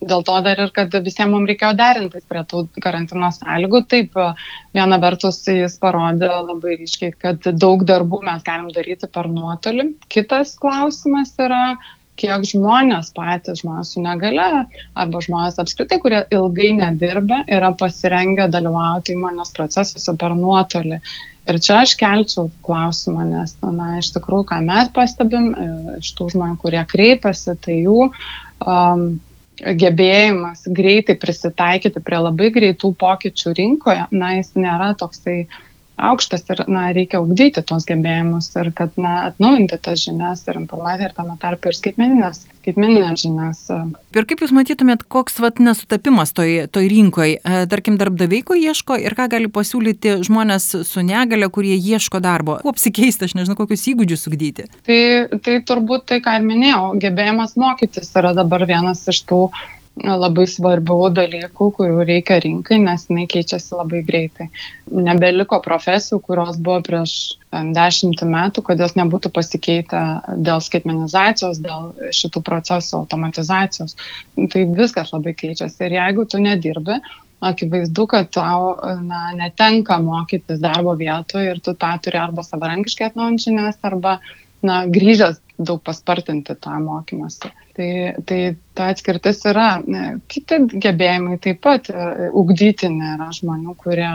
dėl 0.02 0.24
to 0.26 0.38
dar 0.46 0.64
ir, 0.64 0.72
kad 0.74 0.96
visiems 1.04 1.30
mums 1.34 1.50
reikėjo 1.50 1.74
derintis 1.78 2.26
prie 2.28 2.42
tų 2.50 2.64
karantino 2.82 3.30
sąlygų. 3.34 3.82
Taip, 3.92 4.18
viena 4.74 4.98
vertus 5.02 5.40
jis 5.46 5.78
parodė 5.82 6.30
labai 6.32 6.78
ryškiai, 6.80 7.14
kad 7.14 7.46
daug 7.54 7.86
darbų 7.86 8.22
mes 8.26 8.42
galim 8.46 8.72
daryti 8.74 9.10
per 9.10 9.30
nuotolį. 9.30 9.92
Kitas 10.10 10.56
klausimas 10.58 11.34
yra, 11.38 11.62
kiek 12.18 12.44
žmonės 12.48 13.12
patys, 13.16 13.62
žmonės 13.62 13.94
su 13.94 14.02
negale 14.04 14.46
arba 14.98 15.22
žmonės 15.24 15.60
apskritai, 15.62 16.00
kurie 16.02 16.22
ilgai 16.34 16.72
nedirba, 16.78 17.42
yra 17.46 17.72
pasirengę 17.78 18.48
dalyvauti 18.52 19.14
įmonės 19.16 19.54
procesuose 19.56 20.16
per 20.20 20.34
nuotolį. 20.38 21.00
Ir 21.48 21.60
čia 21.64 21.78
aš 21.80 21.94
kelčiau 21.96 22.50
klausimą, 22.66 23.24
nes, 23.24 23.54
na, 23.64 23.94
iš 24.02 24.10
tikrųjų, 24.18 24.50
ką 24.50 24.58
mes 24.66 24.90
pastebim 24.92 25.46
e, 25.54 25.68
iš 26.02 26.10
tų 26.18 26.28
žmonių, 26.34 26.58
kurie 26.60 26.82
kreipiasi, 26.90 27.54
tai 27.64 27.78
jų 27.86 28.10
um, 28.10 29.06
gebėjimas 29.80 30.66
greitai 30.76 31.16
prisitaikyti 31.18 32.04
prie 32.04 32.20
labai 32.20 32.50
greitų 32.52 32.92
pokyčių 33.00 33.54
rinkoje, 33.56 34.04
na, 34.12 34.34
jis 34.36 34.52
nėra 34.60 34.92
toksai 35.00 35.38
uh, 35.46 35.64
aukštas 35.98 36.44
ir 36.52 36.62
na, 36.70 36.88
reikia 36.94 37.20
ugdyti 37.22 37.62
tuos 37.66 37.86
gebėjimus 37.88 38.50
ir 38.60 38.70
kad 38.76 38.94
na, 39.00 39.28
atnaujinti 39.30 39.78
tas 39.82 40.04
žinias 40.04 40.44
ir 40.48 40.60
informaciją 40.60 41.10
ir 41.10 41.14
tame 41.16 41.36
tarpe 41.42 41.70
ir 41.70 41.76
skaitmeninės, 41.76 42.44
skaitmeninės 42.60 43.24
žinias. 43.24 43.62
Ir 44.16 44.28
kaip 44.30 44.42
Jūs 44.44 44.54
matytumėt, 44.54 45.04
koks 45.10 45.40
vat, 45.42 45.60
nesutapimas 45.62 46.32
toj, 46.36 46.68
toj 46.74 46.90
rinkoje, 46.92 47.38
tarkim, 47.70 47.98
darbdaviai 48.00 48.44
ko 48.46 48.56
ieško 48.58 48.98
ir 49.02 49.16
ką 49.18 49.28
gali 49.34 49.50
pasiūlyti 49.52 50.18
žmonės 50.28 50.68
su 50.88 51.04
negale, 51.06 51.50
kurie 51.52 51.74
ieško 51.76 52.22
darbo, 52.24 52.58
kuo 52.62 52.74
apsikeisti, 52.74 53.28
aš 53.28 53.36
nežinau, 53.38 53.58
kokius 53.58 53.88
įgūdžius 53.94 54.28
ugdyti. 54.30 54.68
Tai, 54.86 55.00
tai 55.44 55.58
turbūt 55.66 56.06
tai, 56.12 56.22
ką 56.24 56.38
ir 56.38 56.46
minėjau, 56.46 56.92
gebėjimas 57.02 57.58
mokytis 57.58 58.14
yra 58.18 58.34
dabar 58.38 58.66
vienas 58.68 59.04
iš 59.10 59.24
tų 59.28 59.48
labai 60.04 60.46
svarbių 60.48 61.10
dalykų, 61.16 61.68
kurių 61.76 62.04
reikia 62.06 62.38
rinkai, 62.42 62.78
nes 62.82 63.06
jinai 63.08 63.26
keičiasi 63.30 63.76
labai 63.76 64.02
greitai. 64.06 64.48
Nebeliko 64.90 65.58
profesijų, 65.64 66.20
kurios 66.24 66.58
buvo 66.60 66.80
prieš 66.86 67.14
dešimtį 67.52 68.28
metų, 68.28 68.64
kad 68.66 68.80
jos 68.80 68.94
nebūtų 68.98 69.32
pasikeitę 69.34 70.02
dėl 70.36 70.62
skaitmenizacijos, 70.64 71.60
dėl 71.64 71.92
šitų 72.14 72.42
procesų 72.46 73.00
automatizacijos. 73.02 73.96
Tai 74.36 74.66
viskas 74.78 75.14
labai 75.14 75.34
keičiasi. 75.38 75.80
Ir 75.88 75.96
jeigu 75.98 76.26
tu 76.28 76.42
nedirbi, 76.42 77.00
akivaizdu, 77.40 78.06
kad 78.10 78.30
tau 78.34 78.74
na, 79.06 79.28
netenka 79.38 79.98
mokytis 80.02 80.60
darbo 80.62 80.94
vietoje 80.98 81.54
ir 81.54 81.62
tu 81.62 81.74
tą 81.78 81.94
turi 82.02 82.18
arba 82.18 82.42
savarankiškai 82.46 83.12
atnaujinti 83.12 83.50
žinias, 83.50 83.78
arba 83.86 84.18
na, 84.62 84.82
grįžęs 84.90 85.38
daug 85.58 85.82
paspartinti 85.86 86.54
tą 86.58 86.78
mokymąsi. 86.82 87.50
Tai, 87.78 88.14
tai 88.26 88.56
ta 88.78 88.88
atskirtis 88.92 89.42
yra. 89.46 89.68
Kiti 90.30 90.58
gebėjimai 90.82 91.36
taip 91.42 91.60
pat 91.62 91.90
e, 91.90 92.28
ugdytini 92.38 93.12
yra 93.14 93.28
žmonių, 93.34 93.74
kurie 93.78 94.10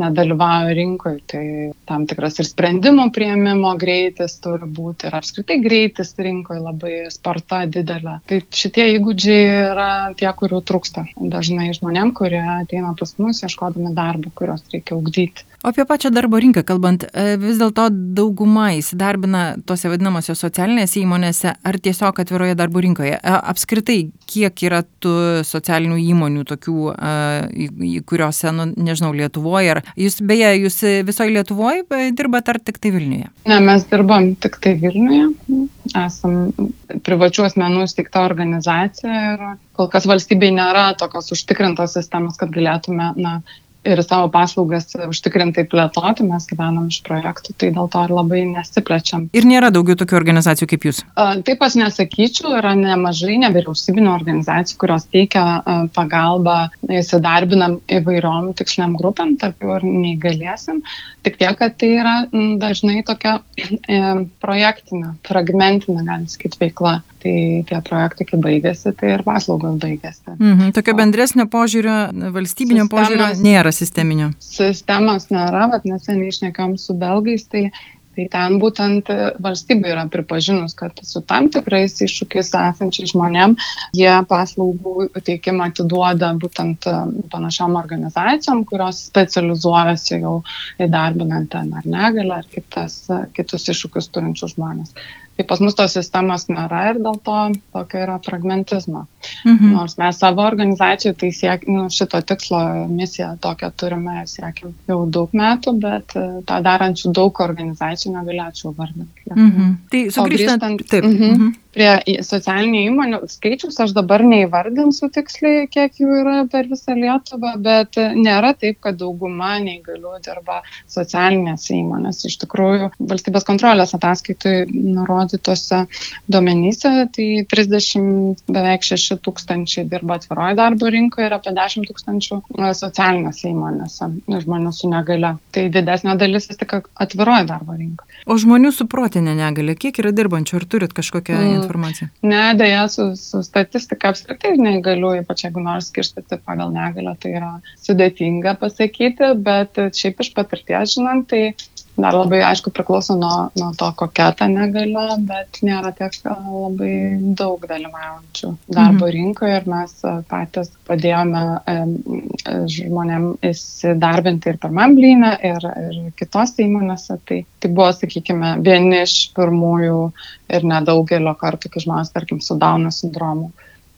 nedalyvauja 0.00 0.72
rinkoje. 0.76 1.20
Tai 1.32 1.44
tam 1.88 2.06
tikras 2.08 2.40
ir 2.40 2.48
sprendimų 2.48 3.08
prieimimo 3.12 3.74
greitis 3.80 4.38
turi 4.40 4.68
būti 4.78 5.08
ir 5.08 5.18
apskritai 5.20 5.58
greitis 5.64 6.12
rinkoje 6.16 6.64
labai 6.64 6.94
sparta 7.12 7.64
didelė. 7.68 8.18
Tai 8.28 8.40
šitie 8.62 8.88
įgūdžiai 8.98 9.46
yra 9.70 9.90
tie, 10.16 10.28
kurių 10.40 10.60
trūksta 10.68 11.06
dažnai 11.16 11.72
žmonėm, 11.76 12.12
kurie 12.16 12.42
ateina 12.60 12.92
pas 12.98 13.16
mus 13.20 13.44
ieškodami 13.44 13.92
darbo, 13.96 14.32
kurios 14.36 14.64
reikia 14.72 14.96
ugdyti. 14.96 15.48
O 15.62 15.70
apie 15.70 15.84
pačią 15.86 16.10
darbo 16.10 16.40
rinką 16.42 16.64
kalbant, 16.66 17.04
e, 17.14 17.36
vis 17.38 17.60
dėlto 17.60 17.84
dauguma 18.18 18.72
įsidarbina 18.74 19.42
tose 19.62 19.86
vadinamosios 19.92 20.40
socialinėse 20.42 20.98
įmonėse 20.98 21.52
ar 21.54 21.78
tiesiog 21.84 22.18
atviroje 22.18 22.56
darbo 22.58 22.82
rinkoje. 22.82 23.01
E, 23.02 23.18
apskritai, 23.22 23.98
kiek 24.30 24.64
yra 24.66 24.82
tų 25.02 25.14
socialinių 25.46 25.98
įmonių 26.12 26.44
tokių, 26.48 26.76
kuriuose, 28.08 28.52
nu, 28.56 28.68
nežinau, 28.76 29.12
Lietuvoje, 29.16 29.74
ar 29.74 29.82
jūs 29.98 30.20
beje, 30.26 30.52
jūs 30.62 30.78
visoje 31.08 31.34
Lietuvoje 31.34 32.10
dirbat 32.16 32.52
ar 32.52 32.60
tik 32.62 32.80
tai 32.82 32.94
Vilniuje? 32.94 33.30
Ne, 33.50 33.58
mes 33.64 33.84
dirbam 33.90 34.32
tik 34.42 34.60
tai 34.62 34.76
Vilniuje, 34.80 35.30
esam 36.04 36.38
privačių 37.04 37.48
asmenų 37.48 37.86
įsteigta 37.86 38.24
organizacija 38.26 39.20
ir 39.34 39.44
kol 39.76 39.88
kas 39.92 40.06
valstybei 40.08 40.52
nėra 40.54 40.92
tokios 41.00 41.32
užtikrintos 41.34 41.96
sistemos, 41.96 42.38
kad 42.40 42.52
galėtume 42.54 43.12
na, 43.16 43.38
ir 43.86 44.02
savo 44.04 44.28
paslaugas 44.32 44.90
užtikrintai 45.06 45.64
plėtoti, 45.70 46.26
mes 46.26 46.46
gyvenam 46.50 46.88
iš 46.90 47.00
projektų, 47.06 47.54
tai 47.58 47.70
dėl 47.74 47.90
to 47.92 48.04
ir 48.06 48.14
labai 48.14 48.42
nesiplečiam. 48.50 49.28
Ir 49.36 49.46
nėra 49.48 49.72
daugiau 49.74 49.98
tokių 49.98 50.18
organizacijų 50.18 50.68
kaip 50.72 50.86
jūs? 50.88 51.02
Taip 51.46 51.64
aš 51.66 51.78
nesakyčiau, 51.80 52.54
yra 52.60 52.74
nemažai 52.78 53.38
nevyriausybinio 53.42 54.14
organizacijų, 54.14 54.78
kurios 54.82 55.06
teikia 55.12 55.44
pagalbą 55.96 56.58
įsidarbinam 57.00 57.80
įvairiom 57.98 58.52
tiksliam 58.58 58.96
grupėm, 58.98 59.36
tarp 59.40 59.62
jų 59.62 59.78
ir 59.80 59.88
neįgaliesim. 59.88 60.82
Tik 61.26 61.38
tiek, 61.40 61.56
kad 61.58 61.78
tai 61.78 61.92
yra 62.00 62.16
dažnai 62.62 63.02
tokia 63.06 63.38
e, 63.62 64.02
projektinė, 64.42 65.16
fragmentinė, 65.26 66.06
galim 66.06 66.28
sakyti, 66.30 66.60
veikla. 66.62 67.00
Tai 67.22 67.32
tie 67.68 67.78
projektai, 67.86 68.26
kai 68.26 68.38
baigėsi, 68.42 68.90
tai 68.98 69.12
ir 69.14 69.22
paslaugos 69.22 69.76
baigėsi. 69.82 70.34
Mhm, 70.34 70.72
tokio 70.74 70.96
bendresnio 70.98 71.46
požiūrio, 71.52 71.96
valstybinio 72.34 72.88
Sistemos, 72.88 72.94
požiūrio 72.96 73.28
nėra 73.44 73.70
sisteminio. 73.76 74.32
Sistemos 74.42 75.28
nėra, 75.30 75.68
bet 75.70 75.86
neseniai 75.86 76.32
išnekėjom 76.34 76.74
su 76.82 76.96
belgais, 76.98 77.46
tai 77.46 77.68
Tai 78.12 78.26
ten 78.28 78.58
būtent 78.60 79.08
valstybė 79.40 79.92
yra 79.94 80.02
pripažinus, 80.12 80.74
kad 80.76 80.98
su 81.06 81.22
tam 81.24 81.48
tikrais 81.52 81.94
iššūkiais 82.04 82.50
esančiai 82.60 83.08
žmonėm 83.08 83.54
jie 83.96 84.12
paslaugų 84.28 85.08
teikimą 85.24 85.70
atiduoda 85.70 86.34
būtent 86.42 86.88
panašiam 87.32 87.78
organizacijom, 87.80 88.66
kurios 88.68 89.00
specializuojasi 89.08 90.20
jau 90.20 90.34
įdarbinant 90.82 91.48
ten 91.56 91.72
ar 91.78 91.88
negalę, 91.88 92.42
ar 92.42 92.50
kitas, 92.52 93.06
kitus 93.32 93.68
iššūkius 93.72 94.12
turinčius 94.12 94.58
žmonės. 94.58 94.92
Tai 95.42 95.48
pas 95.48 95.58
mus 95.58 95.74
tos 95.74 95.94
sistemos 95.96 96.44
nėra 96.46 96.82
ir 96.92 96.98
dėl 97.02 97.16
to 97.26 97.38
tokio 97.74 98.02
yra 98.04 98.18
fragmentizmo. 98.22 99.00
Mhm. 99.42 99.72
Nors 99.74 99.96
mes 99.98 100.20
savo 100.22 100.44
organizacijų 100.46 101.16
tai 101.18 101.30
siek, 101.34 101.64
nu, 101.66 101.88
šito 101.90 102.20
tikslo 102.22 102.60
misiją 102.90 103.32
tokią 103.42 103.72
turime, 103.74 104.22
siekim 104.30 104.76
jau 104.86 105.00
daug 105.16 105.34
metų, 105.34 105.74
bet 105.82 106.14
e, 106.14 106.24
tą 106.46 106.60
darančių 106.62 107.10
daug 107.18 107.42
organizacijų 107.42 108.14
negalėčiau 108.20 108.74
vardinti. 108.78 109.26
Mhm. 109.34 109.74
Tai 109.90 110.04
sugrįžtant, 110.18 110.86
taip. 110.86 111.10
Mhm. 111.10 111.34
Mhm 111.34 111.61
prie 111.72 112.20
socialinių 112.24 112.82
įmonių 112.90 113.20
skaičius 113.32 113.78
aš 113.82 113.94
dabar 113.96 114.22
neįvardinsiu 114.26 115.08
tiksliai, 115.12 115.66
kiek 115.72 115.96
jų 116.00 116.18
yra 116.20 116.36
per 116.52 116.68
visą 116.70 116.94
Lietuvą, 116.96 117.54
bet 117.62 117.96
nėra 117.96 118.52
taip, 118.58 118.78
kad 118.84 118.98
dauguma 119.00 119.54
neįgalių 119.62 120.18
dirba 120.24 120.60
socialinėse 120.90 121.74
įmonėse. 121.78 122.28
Iš 122.28 122.38
tikrųjų, 122.44 122.90
valstybės 123.12 123.48
kontrolės 123.48 123.94
ataskaitai 123.96 124.66
nurodytose 124.68 125.84
duomenyse, 126.32 126.92
tai 127.16 127.28
30 127.48 128.44
beveik 128.52 128.86
6 128.86 129.18
tūkstančiai 129.24 129.86
dirba 129.88 130.20
atviroje 130.20 130.58
darbo 130.60 130.92
rinkoje 130.92 131.30
ir 131.30 131.36
apie 131.38 131.54
10 131.56 131.88
tūkstančių 131.88 132.40
socialinėse 132.82 133.48
įmonėse 133.50 134.10
žmonių 134.44 134.74
su 134.76 134.92
negale. 134.92 135.36
Tai 135.52 135.66
didesnė 135.72 136.18
dalis 136.20 136.50
vis 136.50 136.60
tik 136.60 136.76
atviroje 136.82 137.48
darbo 137.48 137.76
rinkoje. 137.78 138.20
O 138.28 138.36
žmonių 138.38 138.72
su 138.76 138.86
protinė 138.90 139.34
negale, 139.38 139.74
kiek 139.78 139.98
yra 140.02 140.12
dirbančių, 140.14 140.60
ar 140.60 140.68
turit 140.68 140.94
kažkokią 140.96 141.40
mm 141.40 141.61
informacija? 141.62 142.08
Ne, 142.26 142.42
dėja, 142.58 142.84
su, 142.92 143.08
su 143.18 143.42
statistika 143.46 144.12
apskritai 144.12 144.54
negaliu, 144.60 145.14
ypač 145.22 145.46
jeigu 145.46 145.62
nors 145.64 145.90
skirstyti 145.92 146.38
pagal 146.44 146.72
negalę, 146.74 147.14
tai 147.22 147.36
yra 147.38 147.52
sudėtinga 147.82 148.56
pasakyti, 148.60 149.32
bet 149.46 149.80
šiaip 149.98 150.22
iš 150.24 150.32
patirties 150.36 150.96
žinant, 150.96 151.28
tai 151.32 151.42
dar 151.96 152.16
labai 152.16 152.40
aišku 152.46 152.72
priklauso 152.72 153.14
nuo, 153.18 153.50
nuo 153.58 153.70
to, 153.78 153.88
kokia 153.96 154.30
ta 154.36 154.48
negalia, 154.48 155.16
bet 155.20 155.60
nėra 155.66 155.92
tiek 155.96 156.14
labai 156.24 156.94
daug 157.38 157.66
dalyvaujančių 157.68 158.52
darbo 158.68 159.06
mhm. 159.06 159.12
rinkoje 159.16 159.58
ir 159.60 159.68
mes 159.68 159.94
patys 160.30 160.72
padėjome 160.88 161.44
žmonėm 162.76 163.28
įsidarbinti 163.52 164.52
ir 164.52 164.60
pirmam 164.62 164.96
blynę, 164.96 165.34
ir, 165.52 165.68
ir 165.88 165.98
kitose 166.18 166.64
įmonėse. 166.64 167.18
Tai, 167.28 167.42
tai 167.60 167.72
buvo, 167.72 167.90
sakykime, 167.96 168.56
vieni 168.64 169.02
iš 169.02 169.16
pirmųjų 169.36 169.98
ir 170.56 170.68
nedaugelio 170.68 171.36
kartų, 171.38 171.72
kai 171.72 171.84
žmonės, 171.84 172.14
tarkim, 172.14 172.40
su 172.44 172.56
Dauno 172.60 172.92
sindromu 172.94 173.52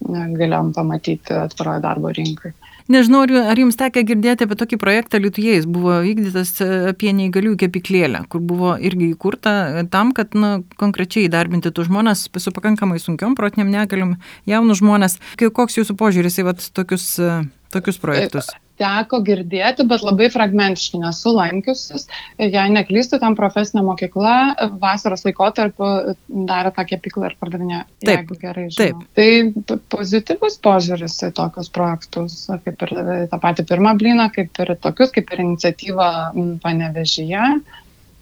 galėjom 0.04 0.72
pamatyti 0.76 1.36
atviroje 1.38 1.80
darbo 1.84 2.10
rinkai. 2.12 2.52
Nežinau, 2.84 3.22
ar 3.24 3.56
jums 3.56 3.78
tekia 3.80 4.02
girdėti 4.04 4.44
apie 4.44 4.58
tokį 4.60 4.76
projektą 4.80 5.20
Lietuvoje, 5.22 5.54
jis 5.56 5.68
buvo 5.68 5.94
vykdytas 6.04 6.50
e, 6.60 6.66
apie 6.90 7.14
neįgaliųjų 7.16 7.56
kepyklėlę, 7.62 8.26
kur 8.28 8.42
buvo 8.44 8.74
irgi 8.76 9.08
įkurta 9.14 9.54
e, 9.80 9.84
tam, 9.88 10.12
kad 10.16 10.36
na, 10.36 10.58
konkrečiai 10.80 11.24
įdarbinti 11.30 11.72
tų 11.72 11.86
žmonės 11.88 12.26
su 12.28 12.52
pakankamai 12.52 13.00
sunkiom 13.00 13.38
protiniam 13.40 13.72
negaliom, 13.72 14.18
jaunus 14.50 14.82
žmonės. 14.82 15.16
Koks 15.40 15.80
jūsų 15.80 15.96
požiūris 15.96 16.36
į 16.42 16.46
vat, 16.50 16.68
tokius, 16.76 17.08
e, 17.16 17.40
tokius 17.72 18.02
projektus? 18.04 18.52
Teko 18.80 19.20
girdėti, 19.24 19.86
bet 19.88 20.02
labai 20.04 20.28
fragmentiškai 20.32 21.00
nesu 21.02 21.32
lankiusis. 21.34 22.08
Jei 22.40 22.72
neklystu, 22.74 23.20
ten 23.22 23.36
profesinė 23.38 23.84
mokykla 23.86 24.34
vasaros 24.82 25.24
laikotarpiu 25.26 26.16
darė 26.48 26.72
tą 26.74 26.86
kepyklą 26.90 27.30
ir 27.30 27.36
pardavinė, 27.40 27.84
jeigu 28.04 28.38
gerai 28.40 28.66
žinau. 28.74 29.04
Taip. 29.14 29.54
Tai 29.68 29.76
pozityvus 29.94 30.58
požiūris 30.64 31.20
į 31.28 31.30
tokius 31.38 31.70
projektus, 31.74 32.40
kaip 32.66 32.84
ir 32.88 32.96
tą 33.30 33.40
patį 33.42 33.68
pirmą 33.70 33.94
blyną, 34.00 34.28
kaip 34.34 34.64
ir 34.64 34.74
tokius, 34.82 35.14
kaip 35.14 35.30
ir 35.30 35.46
iniciatyva 35.46 36.10
panevežyje, 36.64 37.48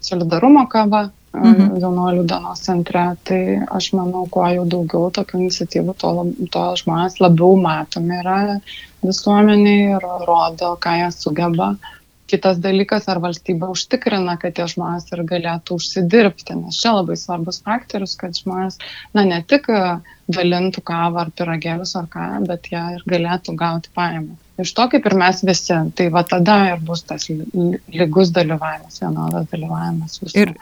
solidarumo 0.03 0.67
kava. 0.71 1.09
Mhm. 1.33 1.79
jaunuolių 1.81 2.27
dienos 2.29 2.59
centre. 2.61 3.03
Tai 3.25 3.41
aš 3.73 3.87
manau, 3.97 4.27
kuo 4.29 4.45
jau 4.53 4.67
daugiau 4.69 5.07
tokių 5.15 5.39
iniciatyvų, 5.39 5.95
tuo, 5.97 6.27
tuo 6.53 6.65
žmonės 6.77 7.17
labiau 7.23 7.55
matomi 7.57 8.19
yra 8.19 8.35
visuomeniai 9.05 9.97
ir 9.97 10.07
rodo, 10.27 10.75
ką 10.83 10.95
jie 11.01 11.11
sugeba. 11.15 11.73
Kitas 12.33 12.57
dalykas, 12.63 13.05
ar 13.11 13.19
valstybė 13.21 13.67
užtikrina, 13.69 14.37
kad 14.41 14.55
tie 14.57 14.65
žmonės 14.71 15.11
ir 15.11 15.21
galėtų 15.29 15.75
užsidirbti, 15.77 16.55
nes 16.57 16.79
čia 16.81 16.95
labai 16.95 17.17
svarbus 17.19 17.59
faktorius, 17.65 18.15
kad 18.17 18.39
žmonės, 18.39 18.79
na, 19.13 19.25
ne 19.27 19.41
tik 19.45 19.67
dalintų 20.31 20.81
kavą 20.87 21.25
ar 21.25 21.33
piragėlius 21.35 21.93
ar 21.99 22.07
ką, 22.09 22.29
bet 22.47 22.71
jie 22.71 22.81
ir 22.95 23.03
galėtų 23.11 23.57
gauti 23.59 23.91
pajamą. 23.93 24.39
Iš 24.63 24.71
to 24.77 24.85
kaip 24.89 25.05
ir 25.09 25.17
mes 25.17 25.43
visi, 25.45 25.75
tai 25.97 26.07
va 26.13 26.23
tada 26.29 26.57
ir 26.71 26.81
bus 26.85 27.03
tas 27.09 27.25
lygus 27.27 28.31
dalyvavimas, 28.33 29.01
vienodas 29.01 29.47
dalyvavimas 29.51 30.19
visų. 30.21 30.35
Ir 30.43 30.55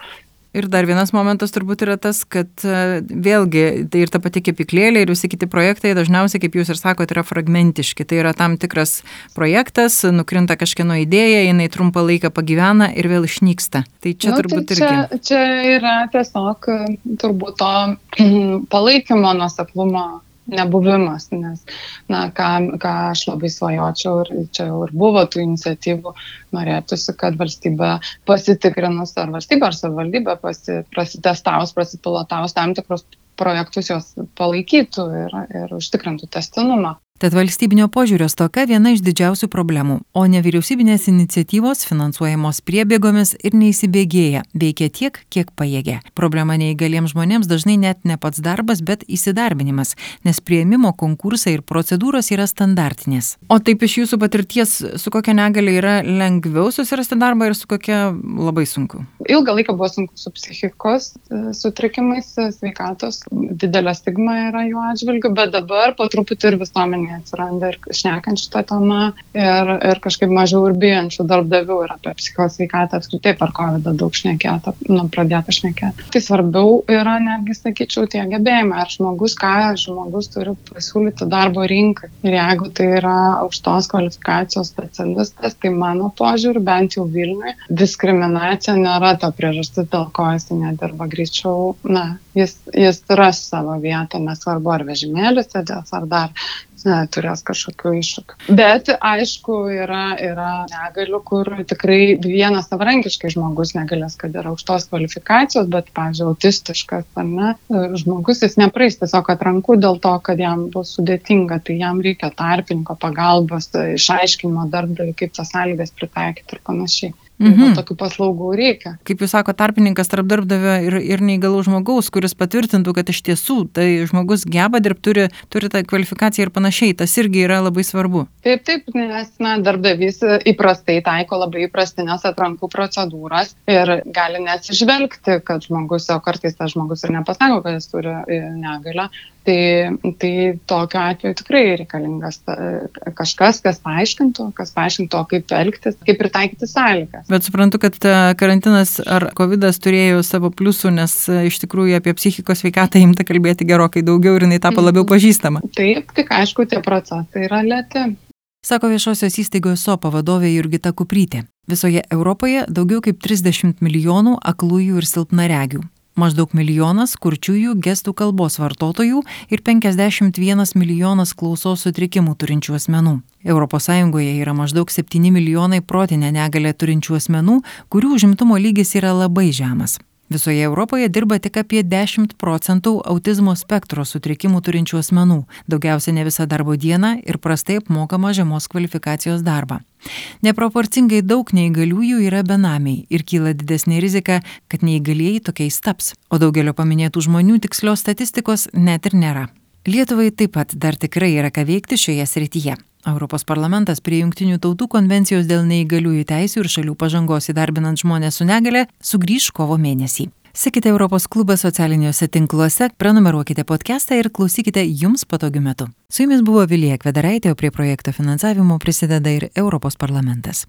Ir 0.52 0.66
dar 0.68 0.84
vienas 0.84 1.14
momentas 1.16 1.54
turbūt 1.54 1.80
yra 1.86 1.94
tas, 1.96 2.22
kad 2.28 2.48
e, 2.60 3.00
vėlgi 3.02 3.86
tai 3.88 4.02
ir 4.04 4.10
ta 4.12 4.20
pati 4.20 4.42
kepiklėlė 4.44 5.00
ir 5.04 5.12
visi 5.12 5.30
kiti 5.32 5.48
projektai 5.48 5.94
dažniausiai, 5.96 6.42
kaip 6.42 6.58
jūs 6.58 6.74
ir 6.74 6.76
sakote, 6.76 7.14
yra 7.14 7.24
fragmentiški. 7.24 8.04
Tai 8.04 8.18
yra 8.20 8.34
tam 8.36 8.58
tikras 8.60 8.98
projektas, 9.32 10.02
nukrinta 10.12 10.58
kažkieno 10.60 10.98
idėja, 11.00 11.46
jinai 11.46 11.70
trumpą 11.72 12.04
laiką 12.04 12.28
pagyvena 12.36 12.90
ir 12.92 13.08
vėl 13.08 13.24
išnyksta. 13.30 13.86
Tai 14.04 14.12
čia 14.12 14.34
nu, 14.34 14.42
turbūt 14.42 14.68
tai 14.68 14.76
čia, 14.76 14.90
irgi. 14.90 15.22
Čia 15.30 15.40
yra 15.78 15.94
tiesiog 16.12 16.68
turbūt 17.24 17.56
to 17.62 17.72
palaikymo 18.76 19.32
nuoseklumo 19.40 20.04
nebuvimas, 20.50 21.28
nes, 21.34 21.62
na, 22.10 22.24
ką, 22.34 22.78
ką 22.82 22.92
aš 23.12 23.26
labai 23.30 23.50
svajočiau 23.52 24.22
ir 24.24 24.48
čia 24.54 24.68
jau 24.70 24.82
ir 24.86 24.94
buvo 25.04 25.22
tų 25.30 25.44
iniciatyvų, 25.44 26.14
norėtųsi, 26.56 27.14
kad 27.18 27.38
valstybė 27.40 27.92
pasitikrinus, 28.28 29.14
ar 29.22 29.32
valstybė 29.34 29.68
ar 29.68 29.78
savivaldybė 29.78 30.36
pasi, 30.42 30.80
prasitestavus, 30.94 31.74
prasipilotavus 31.76 32.56
tam 32.58 32.74
tikrus 32.78 33.06
projektus 33.38 33.90
jos 33.90 34.12
palaikytų 34.38 35.06
ir, 35.22 35.38
ir 35.62 35.78
užtikrintų 35.78 36.28
testinumą. 36.32 36.96
Tad 37.22 37.36
valstybinio 37.38 37.84
požiūrio 37.86 38.26
stoka 38.26 38.64
viena 38.66 38.90
iš 38.90 38.98
didžiausių 39.06 39.46
problemų, 39.46 40.00
o 40.18 40.22
nevyriausybinės 40.26 41.04
iniciatyvos 41.06 41.84
finansuojamos 41.86 42.58
priebėgomis 42.66 43.36
ir 43.46 43.54
neįsibėgėja, 43.54 44.40
veikia 44.58 44.88
tiek, 44.90 45.20
kiek 45.30 45.52
pajėgia. 45.54 46.00
Problema 46.18 46.56
neįgaliems 46.58 47.12
žmonėms 47.12 47.46
dažnai 47.46 47.76
net 47.78 48.00
ne 48.02 48.16
pats 48.18 48.42
darbas, 48.42 48.82
bet 48.82 49.04
įsidarbinimas, 49.06 49.94
nes 50.26 50.42
prieimimo 50.42 50.90
konkursai 50.98 51.52
ir 51.60 51.62
procedūros 51.62 52.32
yra 52.34 52.48
standartinės. 52.50 53.36
O 53.46 53.60
taip 53.62 53.86
iš 53.86 54.00
jūsų 54.00 54.18
patirties, 54.24 54.74
su 54.98 55.14
kokia 55.14 55.36
negalė 55.38 55.76
yra 55.78 55.94
lengviau 56.02 56.74
susirasti 56.74 57.20
darbą 57.22 57.52
ir 57.52 57.54
su 57.54 57.70
kokia 57.70 58.00
labai 58.18 58.66
sunku? 58.66 59.04
Ilgą 59.30 59.54
laiką 59.60 59.78
buvo 59.78 59.92
sunku 59.94 60.18
su 60.18 60.34
psichikos 60.34 61.12
e, 61.30 61.54
sutrikimais, 61.54 62.34
e, 62.34 62.50
sveikatos, 62.58 63.22
didelė 63.30 63.94
stigma 63.94 64.40
yra 64.48 64.66
jų 64.66 64.84
atžvilgių, 64.90 65.34
bet 65.38 65.54
dabar 65.54 65.94
po 65.94 66.10
truputį 66.10 66.50
ir 66.50 66.60
visuomenė 66.66 67.11
atsiranda 67.18 67.72
ir 67.72 67.78
šnekančių 68.00 68.50
tą 68.52 68.62
temą 68.72 69.00
ir, 69.36 69.72
ir 69.92 70.00
kažkaip 70.04 70.32
mažiau 70.32 70.66
ir 70.68 70.76
bijančių 70.82 71.26
darbdavių 71.28 71.78
ir 71.86 71.94
apie 71.96 72.14
psichosveikatą 72.18 73.00
apskritai 73.00 73.34
per 73.38 73.52
COVID 73.56 73.90
daug 73.98 74.16
šnekėta, 74.16 74.74
nu, 74.90 75.06
pradėta 75.12 75.54
šnekėti. 75.54 76.08
Tai 76.14 76.22
svarbiau 76.24 76.80
yra 76.90 77.18
netgi, 77.22 77.56
sakyčiau, 77.58 78.06
tie 78.10 78.24
gebėjimai, 78.30 78.80
ar 78.84 78.92
žmogus, 78.92 79.36
ką 79.38 79.72
žmogus 79.80 80.30
turi 80.32 80.54
pasiūlyti 80.70 81.28
darbo 81.30 81.64
rinkai. 81.68 82.10
Ir 82.26 82.36
jeigu 82.38 82.70
tai 82.76 82.88
yra 82.98 83.16
aukštos 83.42 83.90
kvalifikacijos 83.92 84.72
specialistas, 84.72 85.56
tai 85.60 85.72
mano 85.74 86.10
požiūriu, 86.18 86.62
bent 86.64 86.96
jau 86.98 87.06
Vilniui, 87.12 87.54
diskriminacija 87.82 88.76
nėra 88.78 89.14
ta 89.20 89.32
priežastis, 89.36 89.88
dėl 89.92 90.08
ko 90.16 90.28
jis 90.34 90.50
nedirba 90.52 91.08
greičiau. 91.10 91.72
Na, 91.84 92.04
jis, 92.38 92.56
jis 92.74 93.02
ras 93.18 93.42
savo 93.50 93.76
vietą, 93.82 94.20
nesvarbu 94.22 94.74
ar 94.76 94.86
vežimėlis 94.88 95.50
sėdės, 95.52 95.92
ar 95.96 96.08
dar 96.10 96.36
ne, 96.88 96.98
turės 97.12 97.42
kažkokių 97.46 97.94
iššūkių. 98.00 98.38
Bet 98.58 98.90
aišku, 98.94 99.56
yra, 99.74 100.16
yra 100.20 100.50
negalių, 100.70 101.20
kur 101.26 101.50
tikrai 101.68 102.16
vienas 102.22 102.70
savarankiškai 102.72 103.32
žmogus 103.34 103.74
negalės, 103.78 104.16
kad 104.20 104.34
yra 104.38 104.52
aukštos 104.52 104.88
kvalifikacijos, 104.90 105.70
bet, 105.72 105.90
pavyzdžiui, 105.96 106.28
autistiškas 106.32 107.08
ar 107.22 107.28
ne, 107.28 107.52
žmogus 108.02 108.44
jis 108.44 108.58
nepraeis 108.60 109.00
tiesiog 109.00 109.32
atrankų 109.34 109.78
dėl 109.82 110.00
to, 110.02 110.14
kad 110.26 110.40
jam 110.42 110.68
bus 110.74 110.94
sudėtinga, 110.98 111.60
tai 111.66 111.78
jam 111.80 112.02
reikia 112.04 112.32
tarpininko 112.36 112.98
pagalbos, 113.02 113.70
išaiškinimo 113.72 114.68
darbdaviui, 114.72 115.16
kaip 115.18 115.34
tas 115.36 115.52
sąlygas 115.54 115.94
pritaikyti 115.98 116.58
ir 116.58 116.64
panašiai. 116.66 117.14
Mhm. 117.42 117.76
Tokių 117.78 117.96
paslaugų 117.98 118.52
reikia. 118.58 118.96
Kaip 119.08 119.22
jūs 119.24 119.34
sako, 119.34 119.54
tarpininkas 119.56 120.10
tarp 120.12 120.28
darbdavio 120.30 120.76
ir, 120.86 120.98
ir 121.14 121.24
neįgalų 121.24 121.64
žmogaus, 121.68 122.10
kuris 122.14 122.36
patvirtintų, 122.38 122.94
kad 122.96 123.10
iš 123.12 123.22
tiesų 123.28 123.58
tai 123.74 123.86
žmogus 124.08 124.46
geba 124.48 124.80
dirbti, 124.82 125.02
turi, 125.02 125.26
turi 125.52 125.70
tą 125.72 125.82
kvalifikaciją 125.88 126.46
ir 126.46 126.52
panašiai, 126.54 126.94
tas 126.98 127.14
irgi 127.20 127.44
yra 127.46 127.60
labai 127.64 127.84
svarbu. 127.86 128.24
Taip, 128.46 128.64
taip, 128.68 128.88
nes 128.96 129.30
na, 129.42 129.56
darbdavys 129.62 130.22
įprastai 130.52 131.00
taiko 131.04 131.40
labai 131.42 131.66
įprastinės 131.66 132.26
atrankų 132.30 132.70
procedūras 132.72 133.54
ir 133.70 133.98
gali 134.14 134.42
nesižvelgti, 134.46 135.40
kad 135.46 135.66
žmogus, 135.66 136.08
o 136.14 136.20
kartais 136.24 136.56
tas 136.58 136.74
žmogus 136.76 137.04
ir 137.06 137.14
nepasako, 137.18 137.62
kad 137.66 137.78
jis 137.78 137.90
turi 137.92 138.12
e, 138.12 138.42
negalę, 138.62 139.10
Tai, 139.42 139.98
tai 140.22 140.34
tokiu 140.70 141.00
atveju 141.02 141.34
tikrai 141.40 141.62
reikalingas 141.80 142.36
kažkas, 143.18 143.58
kas 143.64 143.80
paaiškintų, 143.82 144.44
kas 144.54 144.70
paaiškintų, 144.76 145.22
kaip 145.32 145.54
elgtis, 145.58 145.96
kaip 146.06 146.20
pritaikyti 146.20 146.68
sąlygas. 146.70 147.26
Bet 147.32 147.46
suprantu, 147.46 147.78
kad 147.80 147.96
karantinas 148.36 148.98
ar 149.00 149.30
COVID 149.38 149.64
turėjo 149.80 150.20
savo 150.26 150.50
pliusų, 150.52 150.90
nes 150.98 151.14
e, 151.32 151.46
iš 151.48 151.62
tikrųjų 151.62 151.96
apie 151.96 152.12
psichikos 152.18 152.60
sveikatą 152.60 153.00
imta 153.00 153.24
kalbėti 153.24 153.64
gerokai 153.68 154.02
daugiau 154.04 154.36
ir 154.36 154.44
jinai 154.44 154.58
tapo 154.60 154.84
labiau 154.84 155.06
mhm. 155.06 155.12
pažįstama. 155.14 155.62
Taip, 155.78 156.12
tik 156.12 156.34
aišku, 156.36 156.66
tie 156.68 156.82
procesai 156.84 157.46
yra 157.48 157.62
lėti. 157.64 158.04
Sako 158.62 158.92
viešosios 158.92 159.40
įstaigos 159.40 159.80
SOPA 159.88 160.12
vadovė 160.12 160.52
Jurgita 160.52 160.92
Kuprytė. 160.92 161.46
Visoje 161.72 162.04
Europoje 162.12 162.66
daugiau 162.68 163.00
kaip 163.02 163.24
30 163.24 163.80
milijonų 163.80 164.36
aklųjų 164.52 165.00
ir 165.00 165.08
silpnaregių 165.08 165.82
maždaug 166.18 166.52
milijonas 166.56 167.16
kurčiųjų 167.16 167.76
gestų 167.82 168.14
kalbos 168.18 168.58
vartotojų 168.60 169.22
ir 169.52 169.64
51 169.64 170.76
milijonas 170.76 171.34
klausos 171.34 171.86
sutrikimų 171.86 172.36
turinčių 172.36 172.78
asmenų. 172.78 173.18
ES 173.42 173.88
yra 174.42 174.54
maždaug 174.54 174.90
7 174.90 175.32
milijonai 175.32 175.80
protinę 175.80 176.32
negalę 176.32 176.72
turinčių 176.72 177.18
asmenų, 177.18 177.60
kurių 177.88 178.14
užimtumo 178.14 178.56
lygis 178.56 178.94
yra 178.94 179.12
labai 179.12 179.50
žemas. 179.52 179.98
Visoje 180.32 180.62
Europoje 180.64 181.08
dirba 181.08 181.36
tik 181.38 181.58
apie 181.60 181.82
10 181.84 182.38
procentų 182.40 182.94
autizmo 183.04 183.52
spektro 183.58 184.04
sutrikimų 184.08 184.62
turinčių 184.64 185.00
asmenų, 185.02 185.42
daugiausia 185.68 186.14
ne 186.16 186.24
visą 186.24 186.46
darbo 186.48 186.72
dieną 186.72 187.18
ir 187.28 187.36
prastai 187.36 187.76
apmokama 187.82 188.30
žemos 188.32 188.68
kvalifikacijos 188.72 189.42
darbą. 189.44 189.82
Neproporcingai 190.46 191.20
daug 191.20 191.52
neįgaliųjų 191.52 192.22
yra 192.30 192.40
benamiai 192.48 193.04
ir 193.12 193.26
kyla 193.28 193.52
didesnė 193.52 194.00
rizika, 194.00 194.40
kad 194.72 194.80
neįgalieji 194.80 195.42
tokiais 195.50 195.82
taps, 195.84 196.14
o 196.32 196.40
daugelio 196.40 196.72
paminėtų 196.72 197.26
žmonių 197.28 197.58
tikslios 197.66 198.00
statistikos 198.00 198.70
net 198.72 199.10
ir 199.10 199.18
nėra. 199.18 199.44
Lietuvai 199.84 200.30
taip 200.32 200.56
pat 200.56 200.72
dar 200.72 200.96
tikrai 200.96 201.34
yra 201.36 201.52
ką 201.52 201.66
veikti 201.68 202.00
šioje 202.00 202.24
srityje. 202.30 202.78
Europos 203.06 203.42
parlamentas 203.44 204.00
prie 204.00 204.20
Junktinių 204.22 204.60
tautų 204.62 204.86
konvencijos 204.92 205.48
dėl 205.50 205.64
neįgaliųjų 205.66 206.26
teisų 206.28 206.62
ir 206.62 206.70
šalių 206.76 206.94
pažangos 207.00 207.50
įdarbinant 207.50 207.98
žmonės 207.98 208.38
su 208.38 208.46
negale 208.46 208.86
sugrįž 209.02 209.50
kovo 209.56 209.78
mėnesį. 209.80 210.28
Sekite 210.54 210.90
Europos 210.92 211.26
klubą 211.32 211.56
socialiniuose 211.56 212.28
tinkluose, 212.28 212.90
prenumeruokite 213.00 213.64
podcastą 213.64 214.18
ir 214.20 214.28
klausykite 214.28 214.84
jums 214.84 215.24
patogiu 215.24 215.62
metu. 215.64 215.86
Su 216.12 216.26
jumis 216.26 216.42
buvo 216.44 216.66
Vilija 216.68 216.98
Kvedaraitė, 217.00 217.54
o 217.54 217.56
prie 217.56 217.70
projekto 217.72 218.12
finansavimo 218.12 218.76
prisideda 218.78 219.32
ir 219.32 219.48
Europos 219.56 219.96
parlamentas. 219.96 220.60